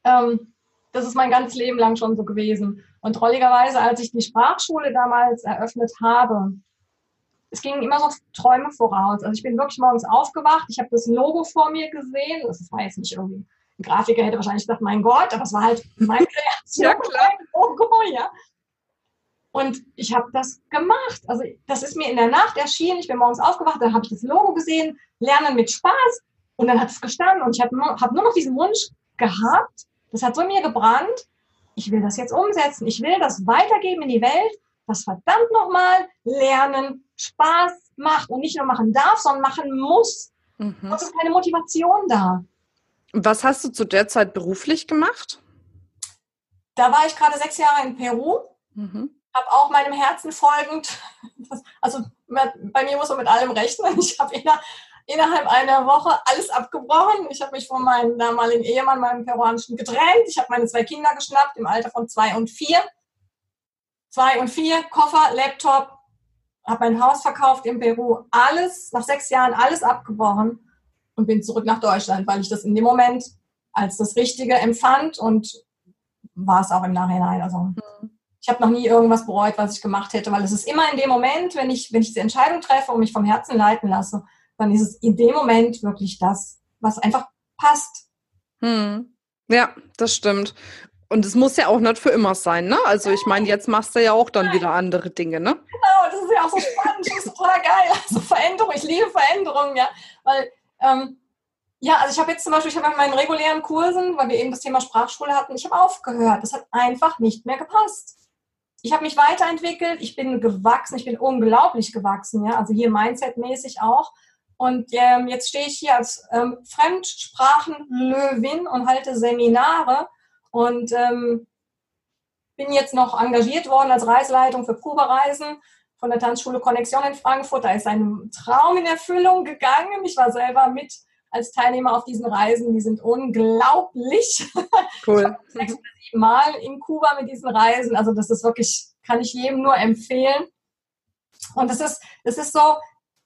Ähm, 0.05 0.53
das 0.93 1.05
ist 1.05 1.15
mein 1.15 1.29
ganzes 1.29 1.55
Leben 1.55 1.77
lang 1.77 1.97
schon 1.97 2.15
so 2.15 2.23
gewesen. 2.23 2.83
Und 3.01 3.13
trolligerweise, 3.13 3.79
als 3.79 3.99
ich 3.99 4.11
die 4.11 4.21
Sprachschule 4.21 4.93
damals 4.93 5.43
eröffnet 5.43 5.91
habe, 6.01 6.53
es 7.51 7.61
gingen 7.61 7.81
immer 7.81 7.99
so 7.99 8.09
Träume 8.33 8.71
voraus. 8.71 9.23
Also 9.23 9.31
ich 9.33 9.43
bin 9.43 9.57
wirklich 9.57 9.79
morgens 9.79 10.05
aufgewacht, 10.05 10.65
ich 10.69 10.79
habe 10.79 10.89
das 10.91 11.07
Logo 11.07 11.43
vor 11.43 11.71
mir 11.71 11.89
gesehen. 11.89 12.43
Das 12.45 12.71
war 12.71 12.81
jetzt 12.81 12.97
nicht 12.97 13.11
irgendwie, 13.11 13.45
ein 13.79 13.81
Grafiker 13.81 14.23
hätte 14.23 14.37
wahrscheinlich 14.37 14.63
gesagt, 14.63 14.81
mein 14.81 15.01
Gott, 15.01 15.33
aber 15.33 15.43
es 15.43 15.53
war 15.53 15.63
halt 15.63 15.83
mein 15.97 16.25
Kreation, 16.25 16.85
ja, 16.85 16.95
klar. 16.95 17.31
Logo, 17.53 17.89
ja. 18.13 18.29
Und 19.51 19.81
ich 19.95 20.13
habe 20.13 20.29
das 20.31 20.61
gemacht. 20.69 21.21
Also 21.27 21.43
das 21.65 21.83
ist 21.83 21.97
mir 21.97 22.09
in 22.09 22.17
der 22.17 22.27
Nacht 22.27 22.57
erschienen. 22.57 22.99
Ich 22.99 23.07
bin 23.07 23.17
morgens 23.17 23.39
aufgewacht, 23.39 23.81
dann 23.81 23.93
habe 23.93 24.05
ich 24.05 24.11
das 24.11 24.21
Logo 24.21 24.53
gesehen, 24.53 24.99
Lernen 25.19 25.55
mit 25.55 25.71
Spaß. 25.71 26.21
Und 26.55 26.67
dann 26.67 26.79
hat 26.79 26.89
es 26.89 27.01
gestanden 27.01 27.41
und 27.43 27.55
ich 27.55 27.63
habe 27.63 27.75
nur, 27.75 27.85
hab 27.85 28.11
nur 28.11 28.23
noch 28.23 28.33
diesen 28.33 28.55
Wunsch 28.55 28.89
gehabt. 29.17 29.85
Das 30.11 30.21
hat 30.21 30.35
so 30.35 30.41
in 30.41 30.47
mir 30.47 30.61
gebrannt. 30.61 31.27
Ich 31.75 31.89
will 31.89 32.01
das 32.01 32.17
jetzt 32.17 32.33
umsetzen. 32.33 32.85
Ich 32.85 33.01
will 33.01 33.17
das 33.19 33.45
weitergeben 33.47 34.01
in 34.03 34.09
die 34.09 34.21
Welt, 34.21 34.59
dass 34.89 35.03
verdammt 35.03 35.51
nochmal 35.51 36.07
Lernen 36.23 37.09
Spaß 37.15 37.91
macht 37.95 38.29
und 38.29 38.41
nicht 38.41 38.57
nur 38.57 38.65
machen 38.65 38.91
darf, 38.91 39.19
sondern 39.19 39.41
machen 39.41 39.79
muss. 39.79 40.31
Mhm. 40.57 40.91
Es 40.93 41.03
ist 41.03 41.17
keine 41.17 41.31
Motivation 41.31 42.07
da. 42.07 42.43
Was 43.13 43.43
hast 43.43 43.63
du 43.63 43.69
zu 43.69 43.85
der 43.85 44.07
Zeit 44.07 44.33
beruflich 44.33 44.87
gemacht? 44.87 45.41
Da 46.75 46.91
war 46.91 47.05
ich 47.07 47.15
gerade 47.15 47.37
sechs 47.37 47.57
Jahre 47.57 47.87
in 47.87 47.95
Peru. 47.95 48.39
Mhm 48.73 49.09
habe 49.39 49.51
auch 49.51 49.69
meinem 49.69 49.93
Herzen 49.93 50.31
folgend, 50.31 50.89
also 51.81 51.99
bei 52.27 52.83
mir 52.83 52.97
muss 52.97 53.09
man 53.09 53.19
mit 53.19 53.27
allem 53.27 53.51
rechnen. 53.51 53.97
Ich 53.99 54.19
habe 54.19 54.35
inner, 54.35 54.61
innerhalb 55.05 55.47
einer 55.47 55.85
Woche 55.85 56.19
alles 56.25 56.49
abgebrochen. 56.49 57.27
Ich 57.29 57.41
habe 57.41 57.51
mich 57.51 57.67
von 57.67 57.83
meinem 57.83 58.17
damaligen 58.17 58.63
Ehemann, 58.63 58.99
meinem 58.99 59.25
peruanischen, 59.25 59.75
getrennt. 59.75 60.27
Ich 60.27 60.37
habe 60.37 60.47
meine 60.49 60.65
zwei 60.65 60.83
Kinder 60.83 61.13
geschnappt 61.15 61.57
im 61.57 61.67
Alter 61.67 61.89
von 61.89 62.07
zwei 62.07 62.35
und 62.35 62.49
vier. 62.49 62.79
Zwei 64.09 64.39
und 64.39 64.49
vier, 64.49 64.83
Koffer, 64.89 65.33
Laptop, 65.35 65.97
habe 66.65 66.89
mein 66.89 67.03
Haus 67.03 67.21
verkauft 67.21 67.65
in 67.65 67.79
Peru. 67.79 68.25
Alles, 68.31 68.91
nach 68.91 69.03
sechs 69.03 69.29
Jahren 69.29 69.53
alles 69.53 69.83
abgebrochen 69.83 70.59
und 71.15 71.25
bin 71.25 71.43
zurück 71.43 71.65
nach 71.65 71.79
Deutschland, 71.79 72.27
weil 72.27 72.41
ich 72.41 72.49
das 72.49 72.63
in 72.63 72.75
dem 72.75 72.83
Moment 72.83 73.23
als 73.71 73.97
das 73.97 74.15
Richtige 74.15 74.55
empfand 74.55 75.19
und 75.19 75.51
war 76.35 76.61
es 76.61 76.71
auch 76.71 76.83
im 76.83 76.93
Nachhinein. 76.93 77.41
Also 77.41 77.57
mhm 77.57 77.75
ich 78.41 78.47
habe 78.47 78.63
noch 78.63 78.69
nie 78.69 78.87
irgendwas 78.87 79.25
bereut, 79.25 79.57
was 79.57 79.75
ich 79.75 79.81
gemacht 79.81 80.13
hätte, 80.13 80.31
weil 80.31 80.43
es 80.43 80.51
ist 80.51 80.67
immer 80.67 80.91
in 80.91 80.97
dem 80.97 81.09
Moment, 81.09 81.55
wenn 81.55 81.69
ich, 81.69 81.91
wenn 81.91 82.01
ich 82.01 82.09
diese 82.09 82.21
Entscheidung 82.21 82.61
treffe 82.61 82.91
und 82.91 82.99
mich 82.99 83.11
vom 83.11 83.25
Herzen 83.25 83.57
leiten 83.57 83.89
lasse, 83.89 84.23
dann 84.57 84.71
ist 84.71 84.81
es 84.81 84.95
in 84.95 85.15
dem 85.15 85.35
Moment 85.35 85.83
wirklich 85.83 86.19
das, 86.19 86.59
was 86.79 86.97
einfach 86.97 87.27
passt. 87.57 88.09
Hm. 88.61 89.15
Ja, 89.49 89.75
das 89.97 90.15
stimmt. 90.15 90.53
Und 91.09 91.25
es 91.25 91.35
muss 91.35 91.57
ja 91.57 91.67
auch 91.67 91.79
nicht 91.79 91.97
für 91.97 92.09
immer 92.09 92.35
sein, 92.35 92.67
ne? 92.67 92.77
Also 92.85 93.09
ich 93.09 93.25
meine, 93.25 93.47
jetzt 93.47 93.67
machst 93.67 93.95
du 93.95 94.03
ja 94.03 94.13
auch 94.13 94.29
dann 94.29 94.53
wieder 94.53 94.71
andere 94.71 95.09
Dinge, 95.09 95.39
ne? 95.39 95.55
Genau, 95.55 96.05
das 96.05 96.21
ist 96.21 96.31
ja 96.31 96.45
auch 96.45 96.49
so 96.49 96.59
spannend, 96.59 97.07
das 97.07 97.25
ist 97.25 97.35
total 97.35 97.61
geil. 97.61 97.91
Also 98.07 98.19
Veränderung, 98.19 98.73
ich 98.75 98.83
liebe 98.83 99.09
Veränderungen, 99.09 99.75
ja. 99.75 99.89
Weil, 100.23 100.51
ähm, 100.81 101.19
ja, 101.79 101.97
also 101.97 102.13
ich 102.13 102.19
habe 102.19 102.31
jetzt 102.31 102.43
zum 102.43 102.53
Beispiel, 102.53 102.71
ich 102.71 102.77
habe 102.77 102.91
in 102.91 102.97
meinen 102.97 103.13
regulären 103.13 103.63
Kursen, 103.63 104.17
weil 104.17 104.29
wir 104.29 104.35
eben 104.35 104.51
das 104.51 104.59
Thema 104.59 104.81
Sprachschule 104.81 105.33
hatten, 105.33 105.55
ich 105.55 105.65
habe 105.65 105.81
aufgehört. 105.81 106.43
Das 106.43 106.53
hat 106.53 106.67
einfach 106.71 107.19
nicht 107.19 107.45
mehr 107.45 107.57
gepasst 107.57 108.19
ich 108.81 108.93
habe 108.93 109.03
mich 109.03 109.17
weiterentwickelt, 109.17 110.01
ich 110.01 110.15
bin 110.15 110.39
gewachsen, 110.39 110.97
ich 110.97 111.05
bin 111.05 111.17
unglaublich 111.17 111.91
gewachsen, 111.91 112.45
ja, 112.45 112.57
also 112.57 112.73
hier 112.73 112.89
Mindset-mäßig 112.89 113.81
auch. 113.81 114.13
Und 114.57 114.87
ähm, 114.91 115.27
jetzt 115.27 115.49
stehe 115.49 115.67
ich 115.67 115.79
hier 115.79 115.95
als 115.95 116.25
ähm, 116.31 116.57
Fremdsprachenlöwin 116.65 118.67
und 118.67 118.87
halte 118.87 119.17
Seminare 119.17 120.07
und 120.51 120.91
ähm, 120.91 121.47
bin 122.57 122.73
jetzt 122.73 122.93
noch 122.93 123.19
engagiert 123.19 123.67
worden 123.67 123.91
als 123.91 124.05
Reiseleitung 124.05 124.65
für 124.65 124.73
Probereisen 124.73 125.61
von 125.97 126.09
der 126.09 126.19
Tanzschule 126.19 126.59
Connexion 126.59 127.03
in 127.03 127.15
Frankfurt. 127.15 127.63
Da 127.63 127.71
ist 127.71 127.87
ein 127.87 128.29
Traum 128.31 128.77
in 128.77 128.85
Erfüllung 128.85 129.43
gegangen. 129.43 130.03
Ich 130.03 130.17
war 130.17 130.31
selber 130.31 130.67
mit 130.69 130.93
als 131.31 131.51
Teilnehmer 131.51 131.95
auf 131.95 132.05
diesen 132.05 132.25
Reisen. 132.25 132.73
Die 132.73 132.81
sind 132.81 133.01
unglaublich. 133.01 134.51
Cool. 135.05 135.37
sechs 135.47 135.73
oder 135.73 135.81
sieben 136.03 136.19
Mal 136.19 136.55
in 136.61 136.79
Kuba 136.79 137.17
mit 137.19 137.29
diesen 137.31 137.49
Reisen. 137.49 137.95
Also 137.95 138.13
das 138.13 138.29
ist 138.29 138.43
wirklich, 138.43 138.87
kann 139.05 139.21
ich 139.21 139.33
jedem 139.33 139.61
nur 139.61 139.75
empfehlen. 139.75 140.47
Und 141.55 141.71
es 141.71 141.79
ist, 141.79 142.01
es 142.23 142.37
ist 142.37 142.51
so, 142.51 142.75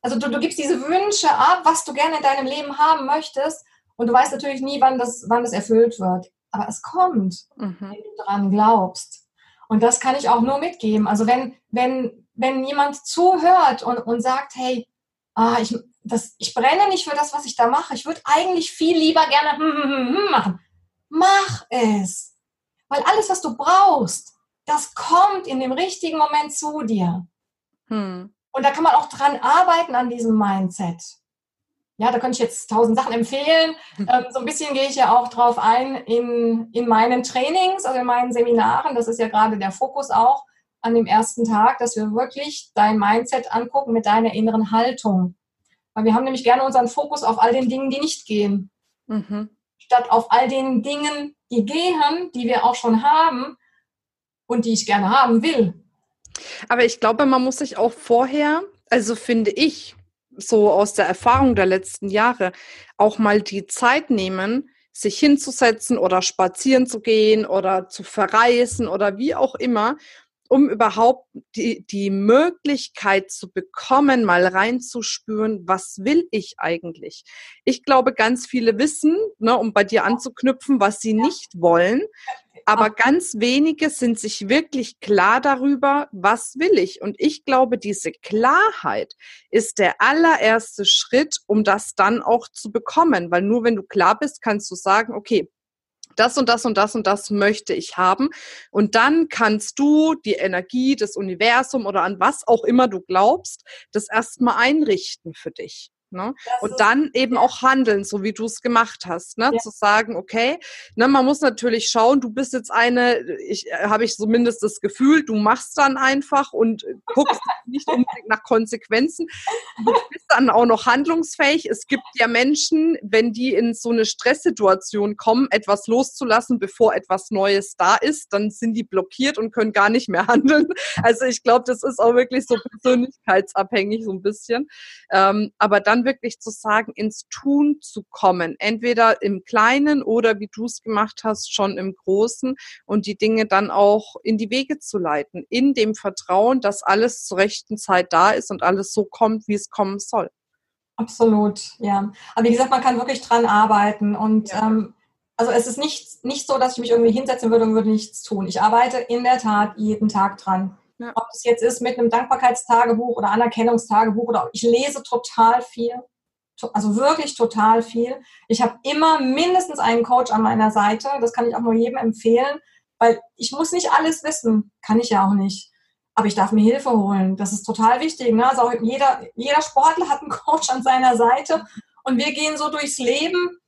also 0.01 0.20
du, 0.20 0.30
du 0.30 0.39
gibst 0.39 0.60
diese 0.60 0.82
Wünsche 0.82 1.30
ab, 1.32 1.62
was 1.63 1.84
du 1.86 1.94
gerne 1.94 2.18
in 2.18 2.24
deinem 2.24 2.46
Leben 2.46 2.77
haben 2.77 3.06
möchtest. 3.06 3.65
Und 3.96 4.08
du 4.08 4.13
weißt 4.13 4.32
natürlich 4.32 4.62
nie, 4.62 4.80
wann 4.82 4.98
das, 4.98 5.25
wann 5.27 5.44
das 5.44 5.53
erfüllt 5.53 6.00
wird. 6.00 6.32
Aber 6.53 6.67
es 6.69 6.81
kommt, 6.81 7.36
mhm. 7.55 7.77
wenn 7.79 7.89
du 7.89 8.24
dran 8.24 8.51
glaubst. 8.51 9.27
Und 9.67 9.81
das 9.81 10.00
kann 10.00 10.15
ich 10.15 10.29
auch 10.29 10.41
nur 10.41 10.60
mitgeben. 10.60 11.07
Also 11.07 11.25
wenn, 11.25 11.55
wenn, 11.69 12.27
wenn 12.36 12.63
jemand 12.63 12.95
zuhört 12.95 13.81
und, 13.81 13.98
und 13.98 14.22
sagt, 14.22 14.53
hey, 14.55 14.88
ah, 15.33 15.57
ich, 15.60 15.75
das, 16.03 16.36
ich 16.38 16.53
brenne 16.53 16.89
nicht 16.89 17.10
für 17.10 17.15
das, 17.15 17.33
was 17.33 17.45
ich 17.45 17.55
da 17.55 17.67
mache. 17.67 17.95
Ich 17.95 18.05
würde 18.05 18.22
eigentlich 18.25 18.72
viel 18.72 18.95
lieber 18.95 19.25
gerne 19.27 19.57
hm, 19.57 19.83
hm, 19.83 20.15
hm, 20.15 20.31
machen. 20.31 20.60
Mach 21.10 21.65
es. 21.69 22.36
Weil 22.88 23.01
alles, 23.03 23.29
was 23.29 23.41
du 23.41 23.57
brauchst, 23.57 24.36
das 24.65 24.93
kommt 24.93 25.48
in 25.48 25.60
dem 25.60 25.72
richtigen 25.72 26.19
Moment 26.19 26.53
zu 26.53 26.83
dir. 26.83 27.25
Hm. 27.88 28.33
Und 28.51 28.63
da 28.63 28.69
kann 28.69 28.83
man 28.83 28.93
auch 28.93 29.10
dran 29.10 29.38
arbeiten 29.38 29.95
an 29.95 30.10
diesem 30.10 30.38
Mindset. 30.38 31.01
Ja, 32.03 32.12
da 32.12 32.19
könnte 32.19 32.36
ich 32.36 32.39
jetzt 32.39 32.69
tausend 32.69 32.98
Sachen 32.98 33.13
empfehlen. 33.13 33.75
Hm. 33.95 34.07
Ähm, 34.13 34.25
so 34.31 34.39
ein 34.39 34.45
bisschen 34.45 34.74
gehe 34.74 34.89
ich 34.89 34.95
ja 34.95 35.17
auch 35.17 35.29
drauf 35.29 35.57
ein 35.57 35.95
in, 35.95 36.69
in 36.74 36.88
meinen 36.88 37.24
Trainings, 37.24 37.86
also 37.86 37.98
in 37.98 38.05
meinen 38.05 38.33
Seminaren. 38.33 38.95
Das 38.95 39.07
ist 39.07 39.17
ja 39.17 39.29
gerade 39.29 39.57
der 39.57 39.72
Fokus 39.72 40.10
auch 40.12 40.43
an 40.81 40.93
dem 40.93 41.05
ersten 41.05 41.45
Tag, 41.45 41.77
dass 41.77 41.95
wir 41.95 42.13
wirklich 42.13 42.72
dein 42.75 43.00
Mindset 43.00 43.53
angucken 43.53 43.93
mit 43.93 44.05
deiner 44.05 44.33
inneren 44.33 44.72
Haltung. 44.72 45.36
Weil 45.93 46.03
wir 46.03 46.13
haben 46.13 46.25
nämlich 46.25 46.43
gerne 46.43 46.63
unseren 46.63 46.89
Fokus 46.89 47.24
auf 47.24 47.41
all 47.41 47.53
den 47.53 47.69
Dingen, 47.69 47.89
die 47.89 48.01
nicht 48.01 48.25
gehen. 48.25 48.69
Mhm. 49.07 49.50
Statt 49.77 50.12
auf 50.12 50.29
all 50.31 50.50
den 50.50 50.83
Dingen, 50.83 51.36
die 51.50 51.65
gehen, 51.65 52.31
die 52.36 52.45
wir 52.45 52.65
auch 52.65 52.75
schon 52.75 53.03
haben 53.03 53.55
und 54.48 54.65
die 54.65 54.74
ich 54.74 54.86
gerne 54.86 55.10
haben 55.10 55.41
will. 55.41 55.74
Aber 56.67 56.83
ich 56.83 57.00
glaube, 57.00 57.25
man 57.25 57.41
muss 57.41 57.60
sich 57.60 57.77
auch 57.77 57.93
vorher, 57.93 58.63
also 58.89 59.15
finde 59.15 59.51
ich, 59.51 59.95
so 60.37 60.71
aus 60.71 60.93
der 60.93 61.05
Erfahrung 61.05 61.55
der 61.55 61.65
letzten 61.65 62.09
Jahre, 62.09 62.51
auch 62.97 63.17
mal 63.17 63.41
die 63.41 63.65
Zeit 63.65 64.09
nehmen, 64.09 64.69
sich 64.91 65.17
hinzusetzen 65.17 65.97
oder 65.97 66.21
spazieren 66.21 66.85
zu 66.85 67.01
gehen 67.01 67.45
oder 67.45 67.89
zu 67.89 68.03
verreisen 68.03 68.87
oder 68.87 69.17
wie 69.17 69.33
auch 69.35 69.55
immer 69.55 69.97
um 70.53 70.69
überhaupt 70.69 71.27
die, 71.55 71.83
die 71.87 72.11
Möglichkeit 72.11 73.31
zu 73.31 73.51
bekommen, 73.51 74.23
mal 74.23 74.45
reinzuspüren, 74.45 75.63
was 75.65 75.95
will 76.03 76.27
ich 76.29 76.55
eigentlich? 76.57 77.23
Ich 77.63 77.83
glaube, 77.83 78.13
ganz 78.13 78.45
viele 78.45 78.77
wissen, 78.77 79.17
ne, 79.39 79.57
um 79.57 79.73
bei 79.73 79.83
dir 79.83 80.03
anzuknüpfen, 80.03 80.79
was 80.79 80.99
sie 80.99 81.15
nicht 81.15 81.59
wollen. 81.59 82.03
Aber 82.65 82.89
ganz 82.89 83.36
wenige 83.38 83.89
sind 83.89 84.20
sich 84.20 84.50
wirklich 84.50 85.00
klar 85.00 85.41
darüber, 85.41 86.08
was 86.12 86.55
will 86.58 86.77
ich. 86.77 87.01
Und 87.01 87.15
ich 87.20 87.46
glaube, 87.46 87.77
diese 87.77 88.12
Klarheit 88.12 89.13
ist 89.50 89.79
der 89.79 90.01
allererste 90.01 90.86
Schritt, 90.86 91.38
um 91.48 91.63
das 91.63 91.96
dann 91.96 92.22
auch 92.22 92.48
zu 92.48 92.72
bekommen. 92.72 93.32
Weil 93.32 93.41
nur 93.41 93.63
wenn 93.63 93.75
du 93.75 93.84
klar 93.84 94.17
bist, 94.17 94.41
kannst 94.41 94.70
du 94.72 94.75
sagen, 94.75 95.13
okay, 95.13 95.50
das 96.15 96.38
und 96.38 96.50
das 96.50 96.65
und 96.65 96.77
das 96.77 96.96
und 96.96 97.08
das 97.08 97.29
möchte 97.29 97.74
ich 97.74 97.98
haben. 97.98 98.29
Und 98.72 98.96
dann 98.96 99.29
kannst 99.29 99.79
du 99.79 100.15
die 100.15 100.34
Energie 100.34 100.96
des 100.96 101.15
Universums 101.15 101.86
oder 101.86 102.03
an 102.03 102.20
was 102.20 102.48
auch 102.48 102.63
immer 102.63 102.88
du 102.88 103.01
glaubst, 103.01 103.63
das 103.91 104.08
erstmal 104.10 104.55
einrichten 104.58 105.34
für 105.34 105.51
dich. 105.51 105.92
Ne? 106.13 106.34
Und 106.62 106.79
dann 106.79 107.10
eben 107.13 107.38
auch 107.38 107.62
handeln, 107.62 108.03
so 108.03 108.24
wie 108.24 108.34
du 108.34 108.46
es 108.46 108.62
gemacht 108.62 109.05
hast. 109.05 109.38
Ne? 109.38 109.50
Ja. 109.51 109.58
Zu 109.60 109.72
sagen, 109.72 110.15
okay, 110.15 110.60
ne, 110.96 111.08
man 111.08 111.25
muss 111.25 111.41
natürlich 111.41 111.89
schauen, 111.89 112.22
du 112.22 112.29
bist 112.29 112.53
jetzt 112.53 112.72
eine, 112.72 113.20
ich 113.48 113.67
äh, 113.67 113.88
habe 113.88 114.05
ich 114.05 114.15
zumindest 114.15 114.63
das 114.63 114.79
Gefühl, 114.79 115.25
du 115.25 115.36
machst 115.36 115.77
dann 115.77 115.98
einfach 115.98 116.53
und 116.53 116.86
guckst 117.05 117.41
nicht 117.65 117.88
unbedingt 117.88 118.27
nach 118.27 118.43
Konsequenzen. 118.43 119.27
Du 119.86 119.93
bist 120.12 120.25
dann 120.29 120.50
auch 120.50 120.65
noch 120.65 120.86
handlungsfähig. 120.86 121.65
Es 121.70 121.88
gibt 121.88 122.03
ja 122.15 122.27
Menschen, 122.27 122.98
wenn 123.01 123.34
die 123.34 123.53
in 123.53 123.74
so 123.74 123.89
eine 123.89 124.05
Stresssituation 124.05 125.17
kommen, 125.17 125.48
etwas 125.51 125.88
loszulassen, 125.88 126.60
bevor 126.60 126.96
etwas 126.96 127.32
Neues 127.32 127.75
da 127.75 127.96
ist, 127.96 128.34
dann 128.34 128.51
sind 128.51 128.74
die 128.74 128.84
blockiert 128.84 129.38
und 129.38 129.51
können 129.51 129.74
gar 129.74 129.89
nicht 129.89 130.10
mehr 130.10 130.27
handeln. 130.27 130.67
Also 131.01 131.25
ich 131.25 131.43
glaube, 131.43 131.63
das 131.65 131.84
ist 131.84 132.00
auch 132.00 132.13
wirklich 132.13 132.46
so 132.46 132.55
persönlichkeitsabhängig 132.81 134.03
so 134.05 134.11
ein 134.11 134.22
bisschen. 134.22 134.68
Ähm, 135.11 135.51
aber 135.57 135.79
dann 135.79 136.02
wirklich 136.05 136.39
zu 136.39 136.50
sagen, 136.50 136.92
ins 136.96 137.27
Tun 137.29 137.77
zu 137.81 138.03
kommen. 138.09 138.55
Entweder 138.59 139.22
im 139.22 139.44
Kleinen 139.44 140.03
oder 140.03 140.39
wie 140.39 140.50
du 140.53 140.66
es 140.66 140.81
gemacht 140.81 141.22
hast, 141.24 141.53
schon 141.53 141.77
im 141.77 141.96
Großen 141.96 142.55
und 142.85 143.05
die 143.05 143.18
Dinge 143.18 143.46
dann 143.46 143.72
auch 143.72 144.16
in 144.24 144.37
die 144.37 144.50
Wege 144.50 144.79
zu 144.79 144.98
leiten. 144.98 145.46
In 145.50 145.74
dem 145.74 145.96
Vertrauen, 145.96 146.61
dass 146.61 146.83
alles 146.83 147.25
zur 147.25 147.37
rechten 147.37 147.77
Zeit 147.77 148.13
da 148.13 148.31
ist 148.31 148.51
und 148.51 148.63
alles 148.63 148.94
so 148.94 149.05
kommt, 149.05 149.48
wie 149.48 149.55
es 149.55 149.70
kommen 149.70 150.00
soll. 150.00 150.29
Absolut, 150.96 151.72
ja. 151.79 152.11
Aber 152.35 152.46
wie 152.46 152.51
gesagt, 152.51 152.70
man 152.70 152.81
kann 152.81 152.98
wirklich 152.98 153.22
dran 153.22 153.46
arbeiten 153.46 154.16
und 154.16 154.50
ja. 154.50 154.68
ähm, 154.68 154.94
also 155.35 155.51
es 155.51 155.66
ist 155.66 155.77
nicht, 155.77 156.24
nicht 156.24 156.48
so, 156.48 156.57
dass 156.57 156.74
ich 156.74 156.77
mich 156.77 156.92
irgendwie 156.92 157.11
hinsetzen 157.11 157.50
würde 157.50 157.66
und 157.66 157.74
würde 157.74 157.89
nichts 157.89 158.22
tun. 158.22 158.46
Ich 158.48 158.61
arbeite 158.61 158.98
in 158.98 159.24
der 159.24 159.39
Tat 159.39 159.74
jeden 159.77 160.07
Tag 160.07 160.37
dran. 160.37 160.77
Ja. 161.03 161.11
Ob 161.16 161.27
es 161.33 161.44
jetzt 161.44 161.61
ist 161.61 161.81
mit 161.81 162.00
einem 162.00 162.09
Dankbarkeitstagebuch 162.09 163.18
oder 163.18 163.31
Anerkennungstagebuch 163.31 164.27
oder 164.27 164.50
ich 164.53 164.61
lese 164.61 165.03
total 165.03 165.61
viel. 165.61 165.96
Also 166.72 166.96
wirklich 166.96 167.35
total 167.35 167.83
viel. 167.83 168.16
Ich 168.48 168.61
habe 168.61 168.79
immer 168.83 169.20
mindestens 169.20 169.79
einen 169.79 170.03
Coach 170.03 170.31
an 170.31 170.42
meiner 170.42 170.72
Seite. 170.72 171.09
Das 171.20 171.33
kann 171.33 171.48
ich 171.48 171.55
auch 171.55 171.61
nur 171.61 171.74
jedem 171.74 171.98
empfehlen, 171.98 172.59
weil 173.00 173.20
ich 173.35 173.51
muss 173.51 173.74
nicht 173.74 173.92
alles 173.92 174.24
wissen. 174.24 174.72
Kann 174.81 175.00
ich 175.00 175.09
ja 175.09 175.27
auch 175.27 175.33
nicht. 175.33 175.72
Aber 176.16 176.27
ich 176.27 176.35
darf 176.35 176.53
mir 176.53 176.63
Hilfe 176.63 176.92
holen. 176.92 177.35
Das 177.35 177.51
ist 177.51 177.63
total 177.63 178.00
wichtig. 178.00 178.31
Ne? 178.33 178.50
Also 178.50 178.72
jeder, 178.81 179.22
jeder 179.35 179.61
Sportler 179.61 180.07
hat 180.07 180.22
einen 180.22 180.29
Coach 180.46 180.70
an 180.70 180.83
seiner 180.83 181.18
Seite 181.18 181.66
und 182.03 182.18
wir 182.18 182.31
gehen 182.31 182.55
so 182.55 182.70
durchs 182.70 182.98
Leben 182.98 183.59